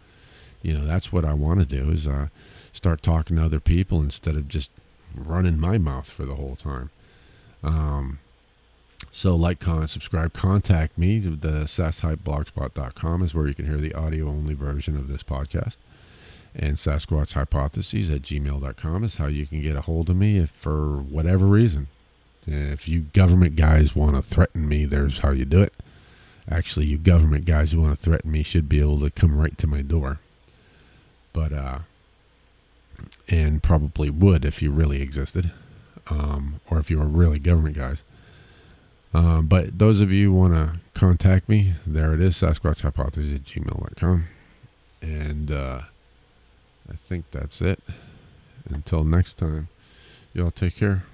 [0.62, 2.28] You know, that's what I want to do is uh,
[2.72, 4.70] start talking to other people instead of just
[5.16, 6.91] running my mouth for the whole time.
[7.64, 8.20] Um,
[9.11, 11.18] so like, comment, subscribe, contact me.
[11.18, 15.74] The sashypeblogspot.com is where you can hear the audio only version of this podcast.
[16.55, 20.51] And Sasquatch Hypotheses at gmail.com is how you can get a hold of me if
[20.51, 21.89] for whatever reason.
[22.51, 25.74] If you government guys want to threaten me, there's how you do it.
[26.51, 29.57] Actually, you government guys who want to threaten me should be able to come right
[29.59, 30.18] to my door.
[31.34, 31.78] But, uh,
[33.28, 35.53] and probably would if you really existed,
[36.09, 38.03] um, or if you were really government guys.
[39.12, 43.44] Um, but those of you want to contact me, there it is, Sasquatch Hypothesis at
[43.44, 44.24] gmail.com.
[45.03, 45.82] And uh,
[46.90, 47.82] I think that's it.
[48.70, 49.68] Until next time,
[50.32, 51.05] y'all take care.